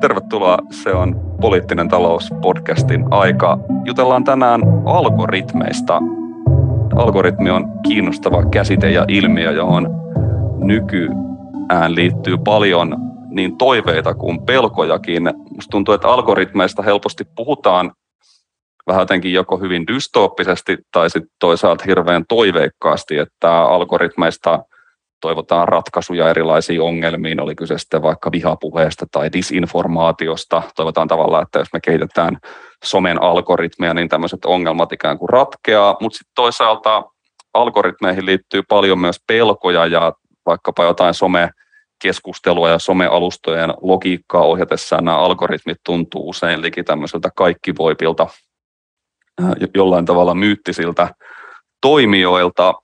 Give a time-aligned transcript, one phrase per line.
[0.00, 3.58] Tervetuloa, se on Poliittinen talous podcastin aika.
[3.84, 6.02] Jutellaan tänään algoritmeista.
[6.96, 9.88] Algoritmi on kiinnostava käsite ja ilmiö, johon
[10.58, 12.96] nykyään liittyy paljon
[13.30, 15.22] niin toiveita kuin pelkojakin.
[15.54, 17.92] Musta tuntuu, että algoritmeista helposti puhutaan
[18.86, 24.58] vähän jotenkin joko hyvin dystooppisesti tai sitten toisaalta hirveän toiveikkaasti, että algoritmeista–
[25.20, 30.62] toivotaan ratkaisuja erilaisiin ongelmiin, oli kyse sitten vaikka vihapuheesta tai disinformaatiosta.
[30.76, 32.38] Toivotaan tavallaan, että jos me kehitetään
[32.84, 37.02] somen algoritmeja, niin tämmöiset ongelmat ikään kuin ratkeaa, mutta sitten toisaalta
[37.54, 40.12] algoritmeihin liittyy paljon myös pelkoja ja
[40.46, 41.50] vaikkapa jotain some
[42.02, 48.26] keskustelua ja somealustojen logiikkaa ohjatessaan nämä algoritmit tuntuu usein liki tämmöiseltä kaikkivoipilta
[49.74, 51.14] jollain tavalla myyttisiltä
[51.80, 52.74] toimijoilta,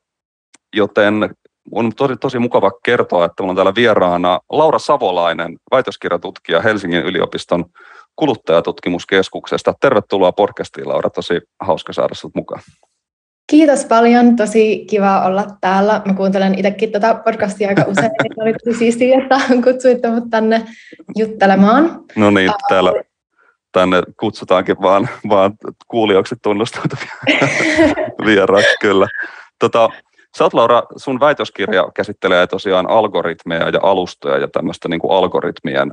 [0.76, 1.34] joten
[1.72, 7.64] on tosi, tosi mukava kertoa, että minulla on täällä vieraana Laura Savolainen, väitöskirjatutkija Helsingin yliopiston
[8.16, 9.74] kuluttajatutkimuskeskuksesta.
[9.80, 11.10] Tervetuloa podcastiin, Laura.
[11.10, 12.62] Tosi hauska saada sinut mukaan.
[13.50, 16.02] Kiitos paljon, tosi kiva olla täällä.
[16.04, 20.66] Mä kuuntelen itsekin tätä podcastia aika usein, niin oli tosi siistiä, että kutsuitte mut tänne
[21.16, 22.00] juttelemaan.
[22.16, 22.92] No niin, täällä
[23.72, 25.52] tänne kutsutaankin vaan, vaan
[25.88, 27.12] kuulijoiksi tunnustutuvia
[28.26, 29.06] vieraat, kyllä.
[29.58, 29.88] Tota,
[30.38, 35.92] Sä oot, Laura, sun väitöskirja käsittelee tosiaan algoritmeja ja alustoja ja tämmöistä niin kuin algoritmien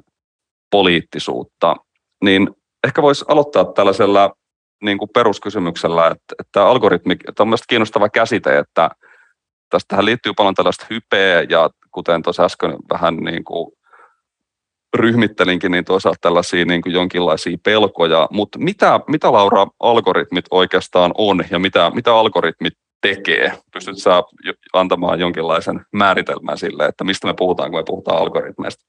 [0.72, 1.76] poliittisuutta.
[2.24, 2.50] Niin
[2.84, 4.36] ehkä voisi aloittaa tällaisella
[4.84, 8.90] niin kuin peruskysymyksellä, että, että algoritmi on myös kiinnostava käsite, että
[9.70, 13.72] tästähän liittyy paljon tällaista hypeä ja kuten tuossa äsken vähän niin kuin
[14.94, 21.44] ryhmittelinkin, niin toisaalta tällaisia niin kuin jonkinlaisia pelkoja, mutta mitä, mitä Laura algoritmit oikeastaan on
[21.52, 23.52] ja mitä, mitä algoritmit tekee?
[23.74, 24.24] Pystyt sä
[24.74, 28.86] antamaan jonkinlaisen määritelmän sille, että mistä me puhutaan, kun me puhutaan algoritmeista?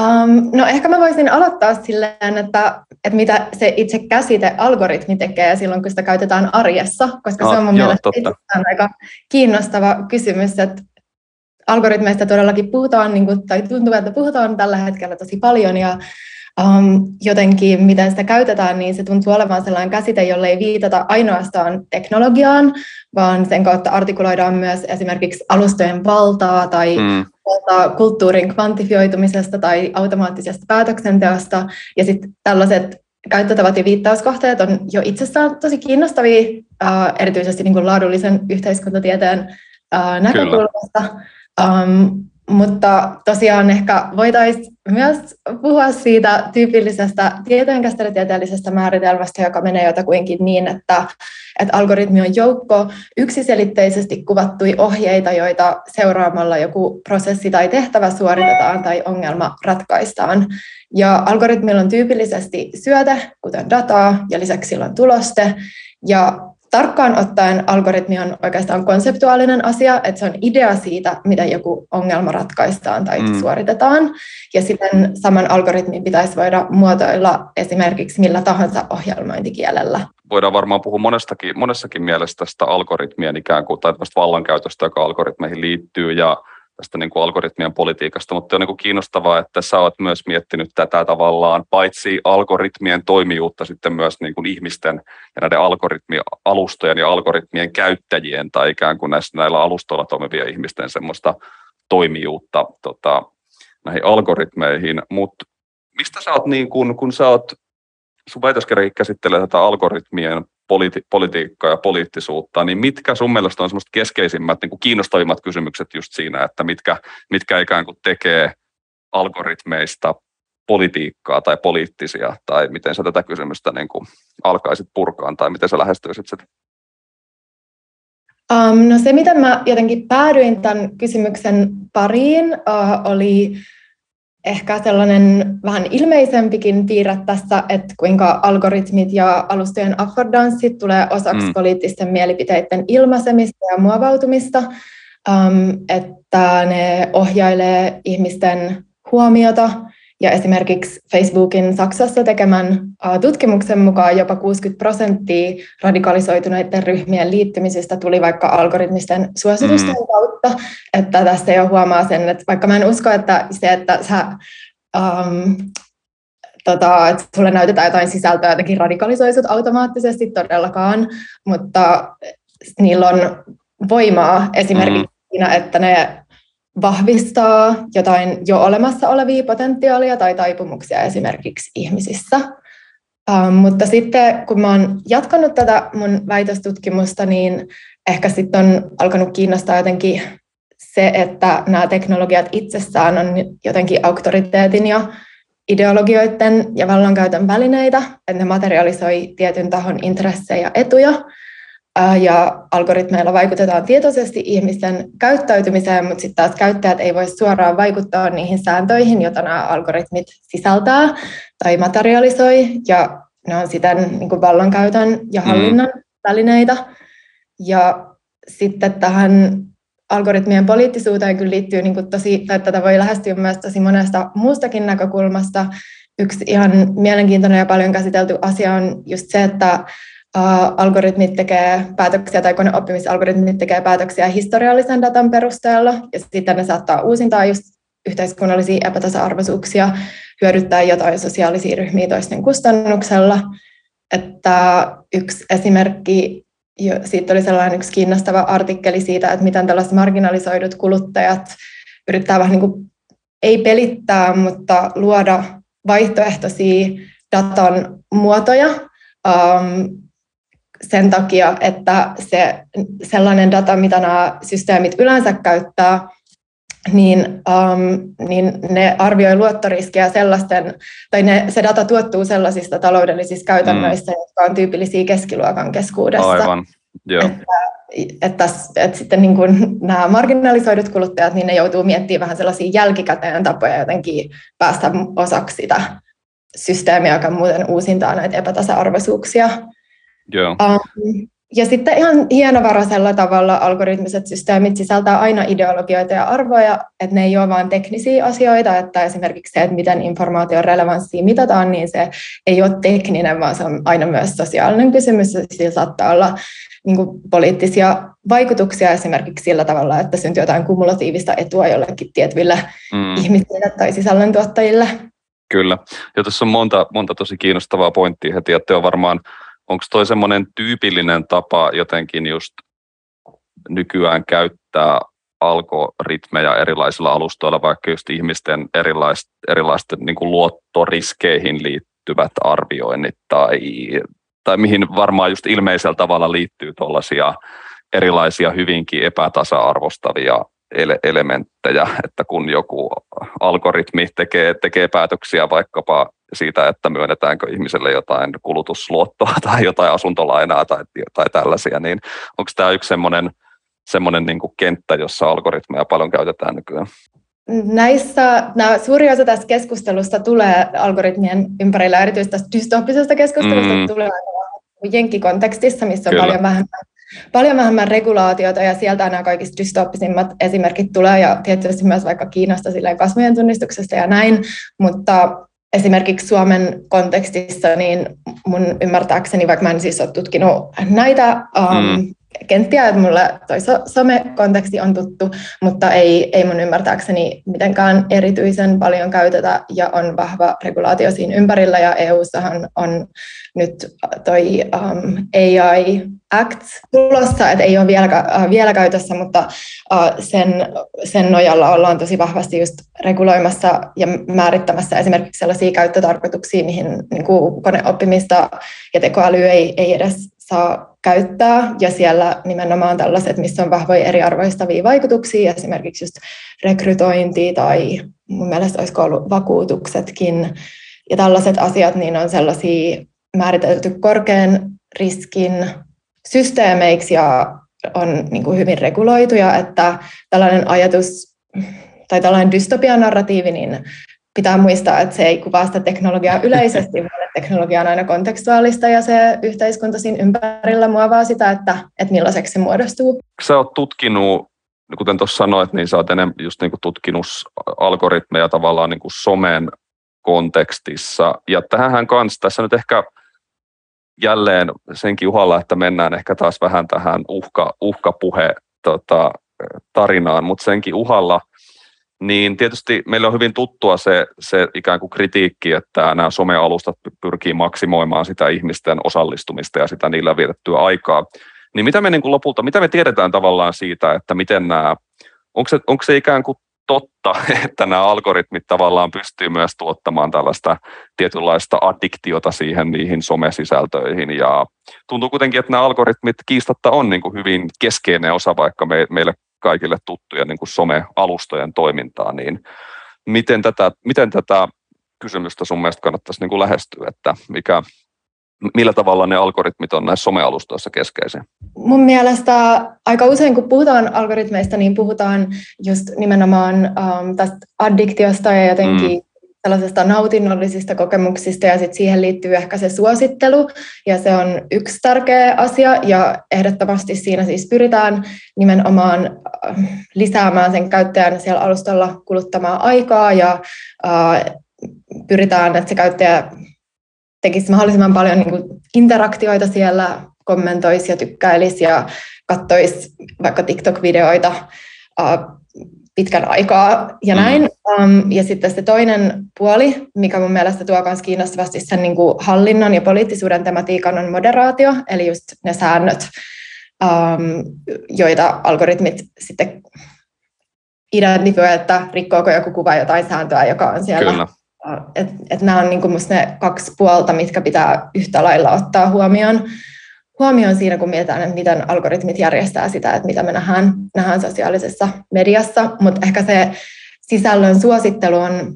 [0.00, 5.56] Um, no ehkä mä voisin aloittaa silleen, että, että mitä se itse käsite algoritmi tekee
[5.56, 8.10] silloin, kun sitä käytetään arjessa, koska no, se on mun joo, mielestä
[8.68, 8.88] aika
[9.28, 10.82] kiinnostava kysymys, että
[11.66, 15.98] algoritmeista todellakin puhutaan, niin kuin, tai tuntuu, että puhutaan tällä hetkellä tosi paljon, ja
[16.60, 21.86] um, jotenkin, miten sitä käytetään, niin se tuntuu olevan sellainen käsite, jolle ei viitata ainoastaan
[21.90, 22.74] teknologiaan,
[23.14, 27.24] vaan sen kautta artikuloidaan myös esimerkiksi alustojen valtaa tai mm.
[27.46, 31.66] valtaa kulttuurin kvantifioitumisesta tai automaattisesta päätöksenteosta.
[31.96, 32.96] Ja sitten tällaiset
[33.30, 36.40] käyttötavat ja viittauskohteet on jo itsessään tosi kiinnostavia,
[36.84, 39.38] uh, erityisesti niin kuin laadullisen yhteiskuntatieteen
[39.94, 41.02] uh, näkökulmasta.
[41.64, 45.18] Um, mutta tosiaan ehkä voitaisiin myös
[45.62, 51.04] puhua siitä tyypillisestä tietojenkäsittelytieteellisestä määritelmästä, joka menee jotakuinkin niin, että,
[51.60, 52.86] että algoritmi on joukko
[53.16, 60.46] yksiselitteisesti kuvattui ohjeita, joita seuraamalla joku prosessi tai tehtävä suoritetaan tai ongelma ratkaistaan.
[60.94, 65.54] Ja algoritmilla on tyypillisesti syöte, kuten dataa, ja lisäksi sillä on tuloste,
[66.06, 66.38] ja
[66.70, 72.32] tarkkaan ottaen algoritmi on oikeastaan konseptuaalinen asia, että se on idea siitä, miten joku ongelma
[72.32, 73.40] ratkaistaan tai mm.
[73.40, 74.10] suoritetaan.
[74.54, 80.00] Ja sitten saman algoritmin pitäisi voida muotoilla esimerkiksi millä tahansa ohjelmointikielellä.
[80.30, 86.12] Voidaan varmaan puhua monestakin, monessakin mielessä tästä algoritmien ikään kuin, tai vallankäytöstä, joka algoritmeihin liittyy,
[86.12, 86.36] ja
[86.76, 90.70] tästä niin kuin algoritmien politiikasta, mutta on niin kuin kiinnostavaa, että sä oot myös miettinyt
[90.74, 97.72] tätä tavallaan paitsi algoritmien toimijuutta sitten myös niin kuin ihmisten ja näiden algoritmialustojen ja algoritmien
[97.72, 101.34] käyttäjien tai ikään kuin näissä, näillä alustoilla toimivia ihmisten semmoista
[101.88, 103.22] toimijuutta tota,
[103.84, 105.44] näihin algoritmeihin, mutta
[105.98, 107.52] mistä sä oot niin kuin, kun sä oot,
[108.30, 108.42] sun
[108.96, 114.70] käsittelee tätä algoritmien politi- politiikkaa ja poliittisuutta, niin mitkä sun mielestä on semmoista keskeisimmät, niin
[114.70, 116.96] kuin kiinnostavimmat kysymykset just siinä, että mitkä,
[117.30, 118.52] mitkä ikään kuin tekee
[119.12, 120.14] algoritmeista
[120.66, 124.06] politiikkaa tai poliittisia, tai miten sä tätä kysymystä niin kuin
[124.44, 126.44] alkaisit purkaan, tai miten sä lähestyisit sitä?
[128.52, 133.56] Um, no se, miten mä jotenkin päädyin tämän kysymyksen pariin, uh, oli
[134.46, 141.52] ehkä sellainen vähän ilmeisempikin piirre tässä, että kuinka algoritmit ja alustojen affordanssit tulee osaksi mm.
[141.52, 149.70] poliittisten mielipiteiden ilmaisemista ja muovautumista, um, että ne ohjailee ihmisten huomiota
[150.20, 152.86] ja esimerkiksi Facebookin Saksassa tekemän
[153.20, 160.06] tutkimuksen mukaan jopa 60 prosenttia radikalisoituneiden ryhmien liittymisistä tuli vaikka algoritmisten suositusten mm.
[160.12, 160.64] kautta.
[160.94, 164.26] Että tästä jo huomaa sen, että vaikka mä en usko, että se, että sä
[164.96, 165.56] um,
[166.64, 171.08] tota, että sulle näytetään jotain sisältöä jotenkin radikalisoisut automaattisesti todellakaan,
[171.46, 172.14] mutta
[172.80, 173.18] niillä on
[173.88, 175.28] voimaa esimerkiksi mm.
[175.30, 176.25] siinä, että ne
[176.80, 182.40] vahvistaa jotain jo olemassa olevia potentiaalia tai taipumuksia esimerkiksi ihmisissä.
[183.30, 187.68] Um, mutta sitten kun mä oon jatkanut tätä mun väitöstutkimusta, niin
[188.10, 190.22] ehkä sitten on alkanut kiinnostaa jotenkin
[190.78, 193.26] se, että nämä teknologiat itsessään on
[193.64, 195.08] jotenkin auktoriteetin ja
[195.68, 201.24] ideologioiden ja vallankäytön välineitä, että ne materialisoi tietyn tahon intressejä ja etuja,
[202.20, 208.64] ja algoritmeilla vaikutetaan tietoisesti ihmisten käyttäytymiseen, mutta sitten taas käyttäjät ei voi suoraan vaikuttaa niihin
[208.64, 211.14] sääntöihin, joita nämä algoritmit sisältää
[211.64, 215.46] tai materialisoi, ja ne on siten niin kuin vallankäytön ja mm.
[215.46, 216.02] hallinnan mm.
[216.28, 216.76] välineitä.
[217.60, 218.06] Ja
[218.48, 219.62] sitten tähän
[220.10, 224.86] algoritmien poliittisuuteen kyllä liittyy niin kuin tosi, tai tätä voi lähestyä myös tosi monesta muustakin
[224.86, 225.66] näkökulmasta.
[226.18, 229.84] Yksi ihan mielenkiintoinen ja paljon käsitelty asia on just se, että
[230.76, 237.44] algoritmit tekee päätöksiä tai koneoppimisalgoritmit tekee päätöksiä historiallisen datan perusteella ja sitten ne saattaa uusintaa
[237.44, 237.62] just
[238.08, 239.90] yhteiskunnallisia epätasa-arvoisuuksia,
[240.42, 243.40] hyödyttää jotain sosiaalisia ryhmiä toisten kustannuksella.
[244.14, 246.42] Että yksi esimerkki,
[247.04, 251.54] siitä oli sellainen yksi kiinnostava artikkeli siitä, että miten tällaiset marginalisoidut kuluttajat
[252.08, 252.92] yrittää vähän niin kuin,
[253.42, 255.44] ei pelittää, mutta luoda
[255.86, 256.88] vaihtoehtoisia
[257.36, 258.68] datan muotoja,
[260.82, 262.62] sen takia, että se
[263.02, 266.08] sellainen data, mitä nämä systeemit yleensä käyttää,
[266.92, 270.74] niin, um, niin ne arvioi luottoriskejä sellaisten,
[271.10, 274.16] tai ne, se data tuottuu sellaisista taloudellisista käytännöistä, mm.
[274.18, 276.30] jotka on tyypillisiä keskiluokan keskuudessa.
[276.30, 276.64] Aivan,
[277.06, 277.22] joo.
[277.22, 277.44] Että,
[278.22, 278.44] että,
[278.76, 283.78] että sitten niin kuin nämä marginalisoidut kuluttajat, niin ne joutuu miettimään vähän sellaisia jälkikäteen tapoja
[283.78, 285.80] jotenkin päästä osaksi sitä
[286.56, 289.50] systeemiä, joka muuten uusintaa näitä epätasa-arvoisuuksia.
[290.32, 290.50] Joo.
[290.50, 297.24] Um, ja sitten ihan hienovaraisella tavalla algoritmiset systeemit sisältää aina ideologioita ja arvoja, että ne
[297.24, 302.10] ei ole vain teknisiä asioita, että esimerkiksi se, että miten informaation relevanssia mitataan, niin se
[302.46, 305.32] ei ole tekninen, vaan se on aina myös sosiaalinen kysymys.
[305.50, 306.34] Sillä saattaa olla
[306.86, 312.58] niin kuin poliittisia vaikutuksia esimerkiksi sillä tavalla, että syntyy jotain kumulatiivista etua jollekin tietyille
[312.92, 313.14] mm.
[313.14, 314.88] ihmisille tai sisällöntuottajille.
[315.50, 315.78] Kyllä.
[316.16, 319.20] Ja tässä on monta, monta tosi kiinnostavaa pointtia heti, että on varmaan
[319.68, 322.52] onko toi semmoinen tyypillinen tapa jotenkin just
[323.68, 325.00] nykyään käyttää
[325.40, 333.60] algoritmeja erilaisilla alustoilla, vaikka just ihmisten erilaisten, erilaisten niin kuin luottoriskeihin liittyvät arvioinnit tai,
[334.44, 337.34] tai mihin varmaan just ilmeisellä tavalla liittyy tuollaisia
[337.92, 342.90] erilaisia hyvinkin epätasa-arvostavia ele- elementtejä, että kun joku
[343.40, 350.84] algoritmi tekee, tekee päätöksiä vaikkapa siitä, että myönnetäänkö ihmiselle jotain kulutusluottoa tai jotain asuntolainaa tai,
[351.14, 351.98] tai tällaisia, niin
[352.38, 353.30] onko tämä yksi semmoinen
[353.90, 356.86] semmoinen niin kenttä, jossa algoritmeja paljon käytetään nykyään?
[357.64, 363.86] Näissä, nämä, suuri osa tästä keskustelusta tulee algoritmien ympärillä, erityisesti tästä dystoppisesta keskustelusta mm.
[363.86, 364.10] tulee
[364.92, 366.22] jenkkikontekstissa, missä on Kyllä.
[366.26, 366.66] paljon vähemmän
[367.32, 372.70] paljon vähemmän regulaatiota ja sieltä nämä kaikista dystoppisimmat esimerkit tulee ja tietysti myös vaikka Kiinasta
[372.98, 374.42] kasvojen tunnistuksesta ja näin,
[374.80, 378.06] mutta esimerkiksi Suomen kontekstissa, niin
[378.46, 382.14] mun ymmärtääkseni, vaikka mä en siis ole tutkinut näitä um, mm
[382.46, 385.30] kenttiä, että mulle toi some-konteksti on tuttu,
[385.62, 391.78] mutta ei, ei mun ymmärtääkseni mitenkään erityisen paljon käytetä ja on vahva regulaatio siinä ympärillä.
[391.78, 393.06] Ja EU-sahan on
[393.54, 396.02] nyt toi um, AI
[396.32, 396.60] Act
[396.92, 399.48] tulossa, että ei ole vielä, uh, vielä käytössä, mutta
[399.92, 400.54] uh, sen,
[401.04, 402.74] sen nojalla ollaan tosi vahvasti just
[403.04, 408.50] reguloimassa ja määrittämässä esimerkiksi sellaisia käyttötarkoituksia, mihin niin kuin koneoppimista
[408.94, 414.84] ja tekoäly ei, ei edes saa käyttää, ja siellä nimenomaan tällaiset, missä on vahvoja eriarvoistavia
[414.84, 416.16] vaikutuksia, esimerkiksi just
[416.64, 420.54] rekrytointi tai mun mielestä olisiko ollut vakuutuksetkin,
[421.10, 423.04] ja tällaiset asiat, niin on sellaisia
[423.36, 425.52] määritelty korkean riskin
[426.28, 427.58] systeemeiksi ja
[427.94, 429.98] on niin kuin hyvin reguloituja, että
[430.30, 431.36] tällainen ajatus
[432.08, 433.84] tai tällainen dystopian narratiivi, niin
[434.36, 439.02] pitää muistaa, että se ei kuvaa sitä teknologiaa yleisesti, vaan teknologia on aina kontekstuaalista ja
[439.02, 443.20] se yhteiskunta siinä ympärillä muovaa sitä, että, että millaiseksi se muodostuu.
[443.42, 444.46] Sä oot tutkinut,
[444.98, 447.26] kuten tuossa sanoit, niin sä oot enemmän just niin tutkinut
[447.80, 449.68] algoritmeja tavallaan niin somen
[450.22, 451.34] kontekstissa.
[451.48, 453.04] Ja tähän kanssa tässä nyt ehkä
[454.22, 459.30] jälleen senkin uhalla, että mennään ehkä taas vähän tähän uhka, uhkapuhe tota,
[459.92, 461.40] tarinaan, mutta senkin uhalla–
[462.20, 467.54] niin tietysti meillä on hyvin tuttua se, se ikään kuin kritiikki, että nämä somealustat pyrkii
[467.54, 471.24] maksimoimaan sitä ihmisten osallistumista ja sitä niillä vietettyä aikaa.
[471.74, 474.96] Niin mitä me niin kuin lopulta, mitä me tiedetään tavallaan siitä, että miten nämä,
[475.54, 476.56] onko se, onko se ikään kuin
[476.86, 477.32] totta,
[477.64, 480.76] että nämä algoritmit tavallaan pystyy myös tuottamaan tällaista
[481.16, 484.30] tietynlaista addiktiota siihen niihin somesisältöihin.
[484.30, 484.66] Ja
[485.08, 489.34] tuntuu kuitenkin, että nämä algoritmit kiistatta on niin kuin hyvin keskeinen osa vaikka me, meille
[489.66, 492.60] kaikille tuttuja niin kuin some-alustojen toimintaa, niin
[493.26, 494.68] miten tätä, miten tätä
[495.22, 497.82] kysymystä sun mielestä kannattaisi niin kuin lähestyä, että mikä,
[498.76, 501.44] millä tavalla ne algoritmit on näissä somealustoissa keskeisiä?
[501.76, 502.54] Mun mielestä
[503.06, 505.46] aika usein, kun puhutaan algoritmeista, niin puhutaan
[505.86, 509.25] just nimenomaan um, tästä addiktiosta ja jotenkin mm
[509.66, 513.70] sellaisesta nautinnollisista kokemuksista ja sitten siihen liittyy ehkä se suosittelu.
[514.06, 518.24] Ja se on yksi tärkeä asia ja ehdottomasti siinä siis pyritään
[518.58, 519.40] nimenomaan
[520.14, 523.60] lisäämään sen käyttäjän siellä alustalla kuluttamaa aikaa ja
[525.28, 526.50] pyritään, että se käyttäjä
[527.42, 528.62] tekisi mahdollisimman paljon niin kuin
[528.94, 532.06] interaktioita siellä, kommentoisi ja tykkäilisi ja
[532.46, 533.10] katsoisi
[533.42, 534.52] vaikka TikTok-videoita
[535.20, 535.55] uh,
[536.16, 537.40] pitkän aikaa ja mm.
[537.40, 537.62] näin.
[537.62, 538.04] Mm.
[538.04, 542.34] Um, ja sitten se toinen puoli, mikä mun mielestä tuo myös kiinnostavasti sen niin kuin
[542.40, 546.28] hallinnon ja poliittisuuden tematiikan on moderaatio, eli just ne säännöt,
[547.04, 547.64] um,
[548.08, 549.82] joita algoritmit sitten
[551.12, 554.46] identifioi, että rikkoako joku kuva jotain sääntöä, joka on siellä Kyllä
[555.14, 559.64] et, et nämä on niin musta ne kaksi puolta, mitkä pitää yhtä lailla ottaa huomioon,
[560.38, 565.08] huomioon siinä, kun mietitään, että miten algoritmit järjestää sitä, että mitä me nähdään, nähdään sosiaalisessa
[565.32, 565.90] mediassa.
[566.00, 566.70] Mutta ehkä se
[567.20, 568.74] sisällön suosittelu on,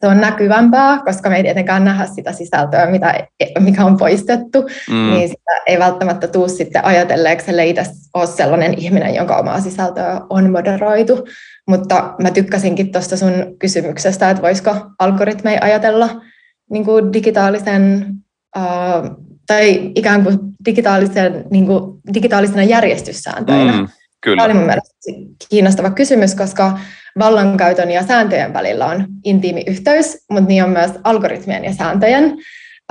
[0.00, 3.26] se on näkyvämpää, koska me ei tietenkään nähdä sitä sisältöä, mitä,
[3.58, 5.10] mikä on poistettu, mm.
[5.10, 7.84] niin sitä ei välttämättä tule sitten ajatelleeksi, ellei itse
[8.14, 11.28] ole sellainen ihminen, jonka omaa sisältöä on moderoitu.
[11.68, 16.08] Mutta mä tykkäsinkin tuosta sun kysymyksestä, että voisiko algoritmeja ajatella
[16.70, 18.06] niin kuin digitaalisen
[18.56, 23.72] uh, tai ikään kuin digitaalisen, niin kuin, digitaalisena järjestyssääntöinä.
[23.72, 23.88] Mm,
[24.20, 24.36] kyllä.
[24.36, 24.90] Tämä oli mun mielestä
[25.48, 26.78] kiinnostava kysymys, koska
[27.18, 32.24] vallankäytön ja sääntöjen välillä on intiimi yhteys, mutta niin on myös algoritmien ja sääntöjen,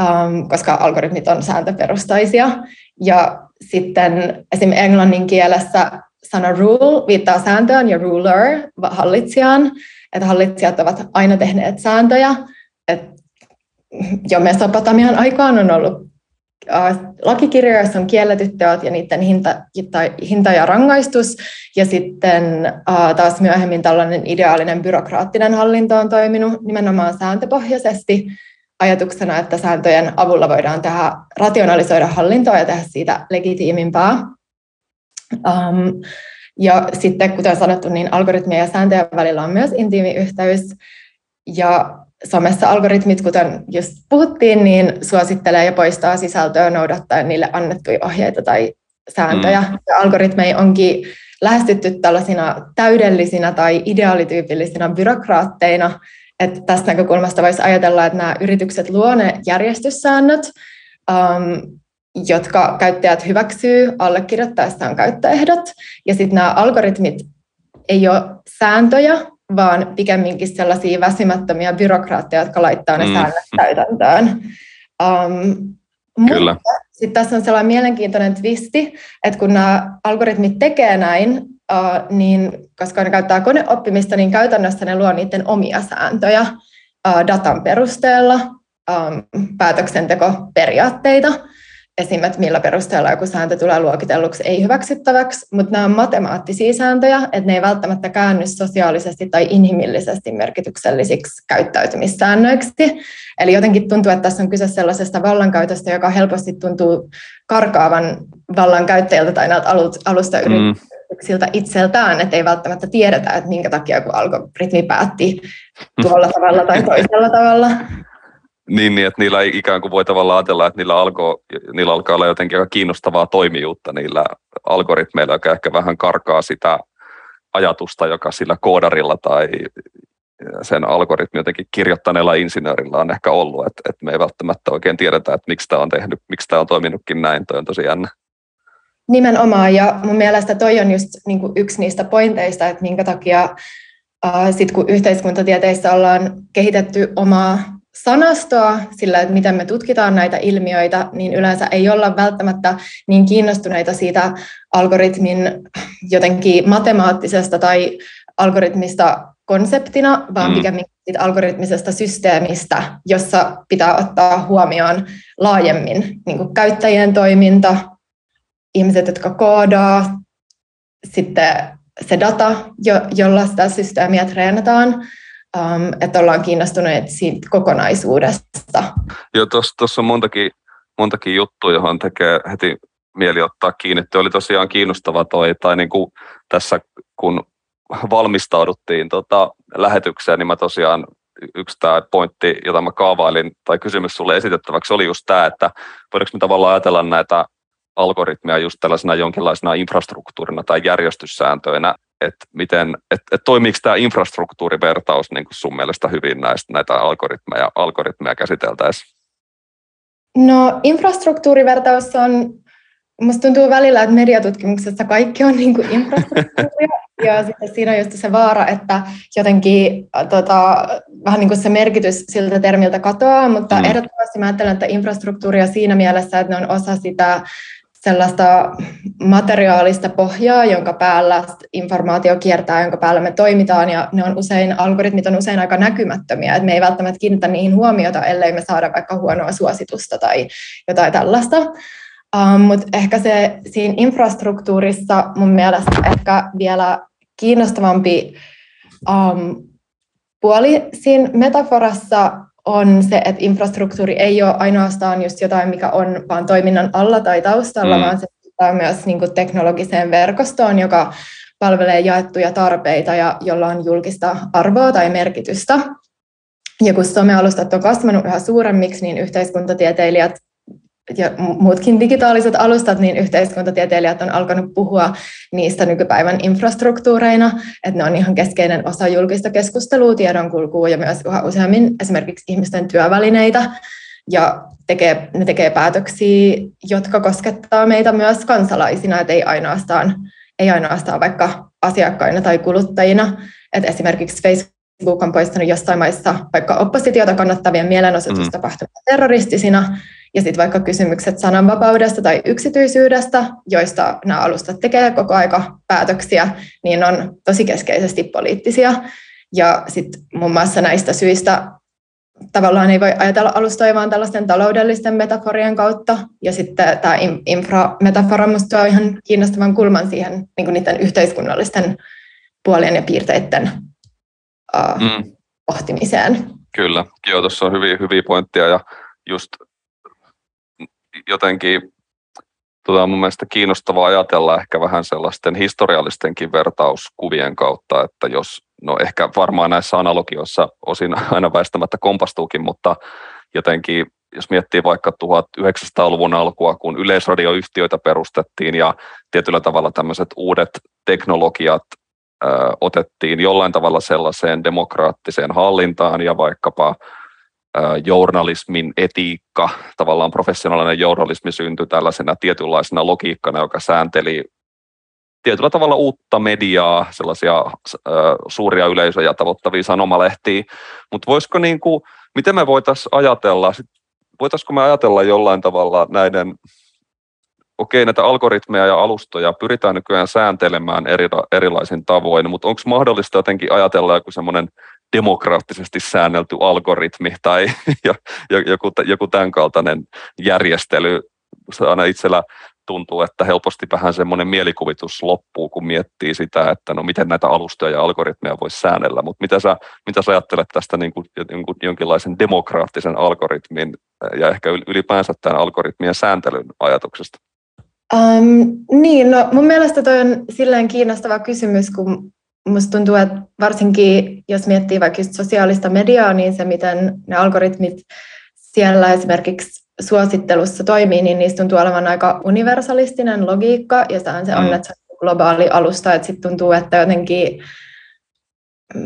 [0.01, 2.49] um, koska algoritmit on sääntöperustaisia.
[3.01, 4.71] Ja sitten esim.
[4.71, 5.91] englannin kielessä
[6.23, 9.71] sana rule viittaa sääntöön ja ruler hallitsijaan,
[10.13, 12.35] että hallitsijat ovat aina tehneet sääntöjä.
[12.87, 13.17] että
[14.29, 16.07] jo Mesopotamian aikaan on ollut
[16.73, 19.55] äh, lakikirjoja, joissa on kielletyt teot ja niiden hinta,
[20.29, 21.37] hinta ja rangaistus.
[21.75, 22.73] Ja sitten
[23.15, 28.27] taas myöhemmin tällainen ideaalinen byrokraattinen hallinto on toiminut nimenomaan sääntöpohjaisesti
[28.79, 34.17] ajatuksena, että sääntöjen avulla voidaan tehdä, rationalisoida hallintoa ja tehdä siitä legitiimimpää.
[35.33, 36.01] Um,
[36.59, 40.61] ja sitten, kuten sanottu, niin algoritmien ja sääntöjen välillä on myös intiimi yhteys.
[41.55, 48.41] Ja somessa algoritmit, kuten just puhuttiin, niin suosittelee ja poistaa sisältöä noudattaen niille annettuja ohjeita
[48.41, 48.73] tai
[49.15, 49.61] sääntöjä.
[49.61, 49.77] Mm.
[49.87, 51.07] Ja algoritmeja onkin
[51.41, 55.99] lähestytty tällaisina täydellisinä tai ideaalityypillisinä byrokraatteina,
[56.39, 60.51] että tästä näkökulmasta voisi ajatella, että nämä yritykset luo ne järjestyssäännöt,
[61.11, 61.79] um,
[62.27, 65.71] jotka käyttäjät hyväksyy allekirjoittaessaan käyttöehdot.
[66.05, 67.15] Ja sitten nämä algoritmit
[67.89, 68.21] ei ole
[68.59, 69.21] sääntöjä,
[69.55, 73.13] vaan pikemminkin sellaisia väsymättömiä byrokraatteja, jotka laittaa ne mm.
[73.13, 74.41] säännöt täytäntöön.
[75.03, 75.73] Um,
[76.27, 76.55] Kyllä.
[76.91, 83.03] Sitten tässä on sellainen mielenkiintoinen twisti, että kun nämä algoritmit tekee näin, uh, niin koska
[83.03, 89.23] ne käyttää koneoppimista, niin käytännössä ne luo niiden omia sääntöjä uh, datan perusteella, um,
[89.57, 91.27] päätöksentekoperiaatteita
[91.97, 92.23] esim.
[92.23, 97.55] että millä perusteella joku sääntö tulee luokitelluksi ei-hyväksyttäväksi, mutta nämä on matemaattisia sääntöjä, että ne
[97.55, 102.73] ei välttämättä käänny sosiaalisesti tai inhimillisesti merkityksellisiksi käyttäytymissäännöiksi.
[103.39, 107.09] Eli jotenkin tuntuu, että tässä on kyse sellaisesta vallankäytöstä, joka helposti tuntuu
[107.47, 108.17] karkaavan
[108.55, 109.69] vallankäyttäjältä tai näiltä
[110.05, 111.51] alusta yrityksiltä mm.
[111.53, 115.41] itseltään, että ei välttämättä tiedetä, että minkä takia joku algoritmi päätti
[116.01, 117.67] tuolla tavalla tai toisella tavalla.
[118.69, 121.41] Niin, niin, että niillä ikään kuin voi tavallaan ajatella, että niillä, alko,
[121.73, 124.25] niillä alkaa olla jotenkin aika kiinnostavaa toimijuutta niillä
[124.63, 126.79] algoritmeilla, joka ehkä vähän karkaa sitä
[127.53, 129.47] ajatusta, joka sillä koodarilla tai
[130.61, 135.33] sen algoritmi jotenkin kirjoittaneella insinöörillä on ehkä ollut, että, että me ei välttämättä oikein tiedetä,
[135.33, 138.07] että miksi tämä on tehnyt, miksi tämä on toiminutkin näin, toi on tosi jännä.
[139.09, 143.55] Nimenomaan, ja mun mielestä toi on just niin yksi niistä pointeista, että minkä takia
[144.25, 151.33] äh, kun yhteiskuntatieteissä ollaan kehitetty omaa sanastoa sillä, että miten me tutkitaan näitä ilmiöitä, niin
[151.33, 152.77] yleensä ei olla välttämättä
[153.07, 154.31] niin kiinnostuneita siitä
[154.73, 155.37] algoritmin
[156.09, 157.97] jotenkin matemaattisesta tai
[158.37, 160.55] algoritmista konseptina, vaan mm.
[160.55, 165.07] pikemminkin siitä algoritmisesta systeemistä, jossa pitää ottaa huomioon
[165.39, 167.77] laajemmin niin kuin käyttäjien toiminta,
[168.75, 170.19] ihmiset, jotka koodaa,
[171.11, 171.55] sitten
[172.07, 175.07] se data, jo, jolla sitä systeemiä treenataan,
[175.57, 178.83] um, että ollaan kiinnostuneet siitä kokonaisuudesta.
[179.33, 179.45] Joo,
[179.77, 180.51] tuossa on montakin,
[180.97, 182.77] montakin juttuja, johon tekee heti
[183.17, 184.03] mieli ottaa kiinni.
[184.11, 186.11] Tuo oli tosiaan kiinnostava toi, tai niin kuin
[186.49, 186.79] tässä
[187.15, 187.43] kun
[188.09, 191.05] valmistauduttiin tota lähetykseen, niin mä tosiaan
[191.55, 195.71] yksi tämä pointti, jota mä kaavailin, tai kysymys sulle esitettäväksi oli just tämä, että
[196.13, 197.45] voidaanko me tavallaan ajatella näitä
[197.95, 205.45] algoritmeja just tällaisena jonkinlaisena infrastruktuurina tai järjestyssääntöinä, että miten, et, et toimiiko tämä infrastruktuurivertaus niin
[205.45, 209.17] kuin sun mielestä hyvin näistä näitä algoritmeja, algoritmeja käsiteltäessä?
[210.37, 212.53] No infrastruktuurivertaus on
[213.21, 218.11] Musta tuntuu välillä, että mediatutkimuksessa kaikki on niin kuin infrastruktuuria, ja sitten siinä on just
[218.11, 219.01] se vaara, että
[219.35, 220.87] jotenkin tota,
[221.25, 223.83] vähän niin kuin se merkitys siltä termiltä katoaa, mutta mm.
[223.83, 227.41] ehdottomasti mä ajattelen, että infrastruktuuria siinä mielessä, että ne on osa sitä
[228.07, 228.75] sellaista
[229.23, 235.25] materiaalista pohjaa, jonka päällä informaatio kiertää, jonka päällä me toimitaan, ja ne on usein, algoritmit
[235.25, 239.17] on usein aika näkymättömiä, että me ei välttämättä kiinnitä niihin huomiota, ellei me saada vaikka
[239.17, 240.47] huonoa suositusta tai
[240.87, 241.57] jotain tällaista.
[242.35, 246.99] Um, Mutta ehkä se siinä infrastruktuurissa mun mielestä ehkä vielä
[247.39, 248.33] kiinnostavampi
[249.09, 249.55] um,
[250.41, 256.45] puoli siinä metaforassa on se, että infrastruktuuri ei ole ainoastaan just jotain, mikä on vaan
[256.45, 258.03] toiminnan alla tai taustalla, mm.
[258.03, 258.27] vaan se
[258.61, 261.13] on myös niin kuin teknologiseen verkostoon, joka
[261.59, 265.79] palvelee jaettuja tarpeita ja jolla on julkista arvoa tai merkitystä.
[266.81, 270.35] Ja kun somealustat on kasvanut yhä suuremmiksi, niin yhteiskuntatieteilijät
[271.17, 275.13] ja muutkin digitaaliset alustat, niin yhteiskuntatieteilijät on alkanut puhua
[275.51, 277.51] niistä nykypäivän infrastruktuureina,
[277.83, 282.87] että ne on ihan keskeinen osa julkista keskustelua, tiedonkulkua ja myös yhä useammin esimerkiksi ihmisten
[282.87, 283.71] työvälineitä,
[284.31, 286.57] ja tekee, ne tekee päätöksiä,
[286.89, 290.15] jotka koskettaa meitä myös kansalaisina, että ei ainoastaan,
[290.59, 293.41] ei ainoastaan vaikka asiakkaina tai kuluttajina,
[293.73, 299.11] että esimerkiksi Facebook on poistanut jostain maissa vaikka oppositiota kannattavien mielenosoitustapahtumia mm.
[299.11, 299.97] terroristisina,
[300.37, 306.49] ja sitten vaikka kysymykset sananvapaudesta tai yksityisyydestä, joista nämä alustat tekee koko aika päätöksiä,
[306.83, 308.93] niin on tosi keskeisesti poliittisia.
[309.55, 311.71] Ja sitten muun muassa näistä syistä
[312.51, 316.17] tavallaan ei voi ajatella alustoja vaan tällaisten taloudellisten metaforien kautta.
[316.43, 321.97] Ja sitten tämä inframetafora minusta on ihan kiinnostavan kulman siihen niin niiden yhteiskunnallisten
[322.63, 323.71] puolien ja piirteiden
[324.77, 325.31] uh, mm.
[325.65, 326.49] pohtimiseen.
[326.75, 328.79] Kyllä, joo, tuossa on hyviä, hyviä pointteja ja
[329.29, 329.49] just
[331.27, 331.81] jotenkin
[332.87, 339.29] tota, mun mielestä kiinnostavaa ajatella ehkä vähän sellaisten historiallistenkin vertauskuvien kautta, että jos, no ehkä
[339.35, 342.95] varmaan näissä analogioissa osin aina väistämättä kompastuukin, mutta
[343.55, 348.95] jotenkin jos miettii vaikka 1900-luvun alkua, kun yleisradioyhtiöitä perustettiin ja
[349.31, 350.69] tietyllä tavalla tämmöiset uudet
[351.05, 351.81] teknologiat
[352.43, 352.47] ö,
[352.81, 356.95] otettiin jollain tavalla sellaiseen demokraattiseen hallintaan ja vaikkapa
[358.05, 364.43] journalismin etiikka, tavallaan professionaalinen journalismi syntyi tällaisena tietynlaisena logiikkana, joka säänteli
[365.43, 368.13] tietyllä tavalla uutta mediaa, sellaisia äh,
[368.47, 370.63] suuria yleisöjä tavoittavia sanomalehtiä,
[371.11, 372.01] mutta voisiko niin kuin,
[372.35, 373.71] miten me voitaisiin ajatella,
[374.39, 376.55] voitaisiko me ajatella jollain tavalla näiden,
[377.77, 383.71] okei näitä algoritmeja ja alustoja pyritään nykyään sääntelemään eri, erilaisin tavoin, mutta onko mahdollista jotenkin
[383.71, 384.67] ajatella joku semmoinen
[385.15, 387.67] demokraattisesti säännelty algoritmi tai
[388.67, 390.03] joku, joku tämän kaltainen
[390.41, 391.21] järjestely.
[391.73, 392.43] Se aina itsellä
[392.87, 397.91] tuntuu, että helposti vähän semmoinen mielikuvitus loppuu, kun miettii sitä, että no miten näitä alustoja
[397.91, 402.39] ja algoritmeja voisi säännellä, mutta mitä sä, mitä sä ajattelet tästä niin kuin, jonkun, jonkinlaisen
[402.39, 403.93] demokraattisen algoritmin
[404.39, 407.39] ja ehkä ylipäänsä tämän algoritmien sääntelyn ajatuksesta?
[408.13, 412.33] Um, niin, no mun mielestä toi on silleen kiinnostava kysymys, kun
[412.67, 417.97] Musta tuntuu, että varsinkin jos miettii vaikka sosiaalista mediaa, niin se, miten ne algoritmit
[418.55, 424.65] siellä esimerkiksi suosittelussa toimii, niin niistä tuntuu olevan aika universalistinen logiikka, ja sehän se on,
[424.65, 424.73] mm.
[424.73, 427.63] että se on globaali alusta, että sitten tuntuu, että jotenkin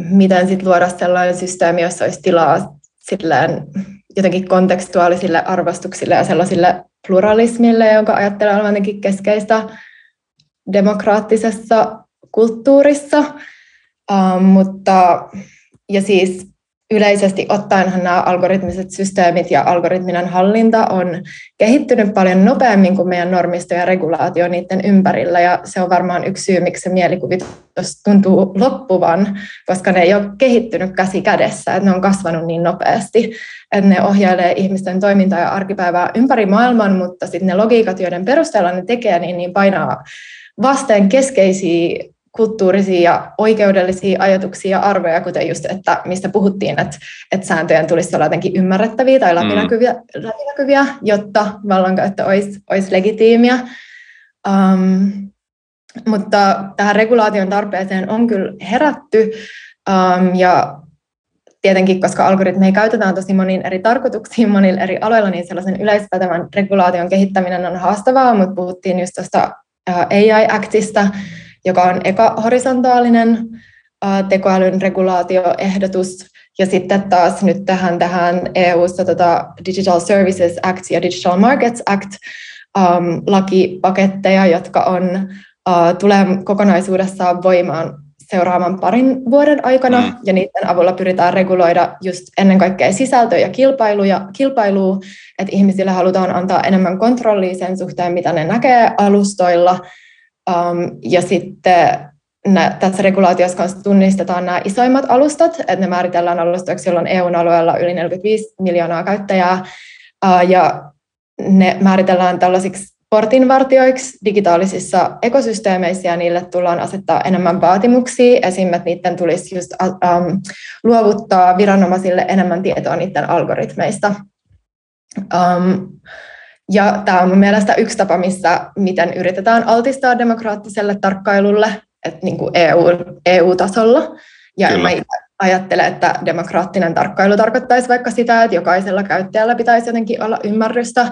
[0.10, 3.68] miten sitten luoda sellainen systeemi, jossa olisi tilaa silleen,
[4.16, 9.64] jotenkin kontekstuaalisille arvostuksille ja sellaisille pluralismille, jonka ajattelee olevan jotenkin keskeistä
[10.74, 12.01] demokraattisessa
[12.32, 13.20] kulttuurissa,
[14.12, 15.30] uh, mutta
[15.90, 16.52] ja siis
[16.92, 21.24] yleisesti ottaenhan nämä algoritmiset systeemit ja algoritminen hallinta on
[21.58, 26.44] kehittynyt paljon nopeammin kuin meidän normisto ja regulaatio niiden ympärillä, ja se on varmaan yksi
[26.44, 31.96] syy, miksi se mielikuvitus tuntuu loppuvan, koska ne ei ole kehittynyt käsi kädessä, että ne
[31.96, 33.32] on kasvanut niin nopeasti,
[33.72, 38.72] että ne ohjailee ihmisten toimintaa ja arkipäivää ympäri maailman, mutta sitten ne logiikat, joiden perusteella
[38.72, 40.04] ne tekee, niin, niin painaa
[40.62, 46.98] vasten keskeisiä kulttuurisia ja oikeudellisia ajatuksia ja arvoja, kuten just, että mistä puhuttiin, että,
[47.32, 50.00] että sääntöjen tulisi olla jotenkin ymmärrettäviä tai läpinäkyviä, mm.
[50.16, 53.60] läpinäkyviä jotta vallankäyttö olisi, olisi legitiimiä.
[54.50, 55.12] Um,
[56.08, 59.32] mutta tähän regulaation tarpeeseen on kyllä herätty,
[59.90, 60.82] um, ja
[61.62, 67.10] tietenkin, koska algoritmeja käytetään tosi moniin eri tarkoituksiin, monilla eri aloilla, niin sellaisen yleispätevän regulaation
[67.10, 69.52] kehittäminen on haastavaa, mutta puhuttiin just tuosta
[69.90, 71.08] AI-actista,
[71.66, 73.48] joka on eka horisontaalinen
[74.30, 76.26] tekoälyn regulaatioehdotus,
[76.60, 82.10] ja sitten taas nyt tähän, tähän EU-ssa tota Digital Services Act ja Digital Markets Act
[82.78, 85.04] um, lakipaketteja, jotka on,
[85.70, 87.94] uh, tulee kokonaisuudessaan voimaan
[88.32, 90.14] seuraavan parin vuoden aikana, mm.
[90.24, 95.00] ja niiden avulla pyritään reguloida just ennen kaikkea sisältöä ja kilpailuja, kilpailua,
[95.40, 99.80] että ihmisille halutaan antaa enemmän kontrollia sen suhteen, mitä ne näkee alustoilla,
[100.50, 102.00] um, ja sitten
[102.48, 107.78] nä, tässä regulaatiossa kanssa tunnistetaan nämä isoimmat alustat, että ne määritellään alustoiksi, joilla on EU-alueella
[107.78, 109.66] yli 45 miljoonaa käyttäjää,
[110.26, 110.92] uh, ja
[111.48, 118.40] ne määritellään tällaisiksi portinvartioiksi digitaalisissa ekosysteemeissä ja niille tullaan asettaa enemmän vaatimuksia.
[118.44, 120.42] Esimerkiksi, että niiden tulisi just um,
[120.84, 124.16] luovuttaa viranomaisille enemmän tietoa niiden algoritmeista.
[125.18, 125.90] Um,
[126.72, 132.38] ja tämä on mun mielestä yksi tapa, missä, miten yritetään altistaa demokraattiselle tarkkailulle että niin
[132.38, 132.84] kuin EU,
[133.26, 134.16] EU-tasolla.
[134.58, 134.90] Ja Kyllä.
[134.90, 134.96] mä
[135.40, 141.08] ajattelen, että demokraattinen tarkkailu tarkoittaisi vaikka sitä, että jokaisella käyttäjällä pitäisi jotenkin olla ymmärrystä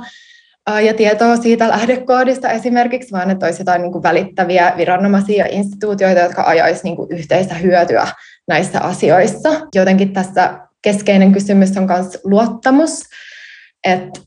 [0.85, 6.19] ja tietoa siitä lähdekoodista esimerkiksi, vaan että olisi jotain niin kuin välittäviä viranomaisia ja instituutioita,
[6.19, 8.07] jotka ajaisivat niin kuin yhteistä hyötyä
[8.47, 9.49] näissä asioissa.
[9.75, 13.01] Jotenkin tässä keskeinen kysymys on myös luottamus,
[13.87, 14.19] että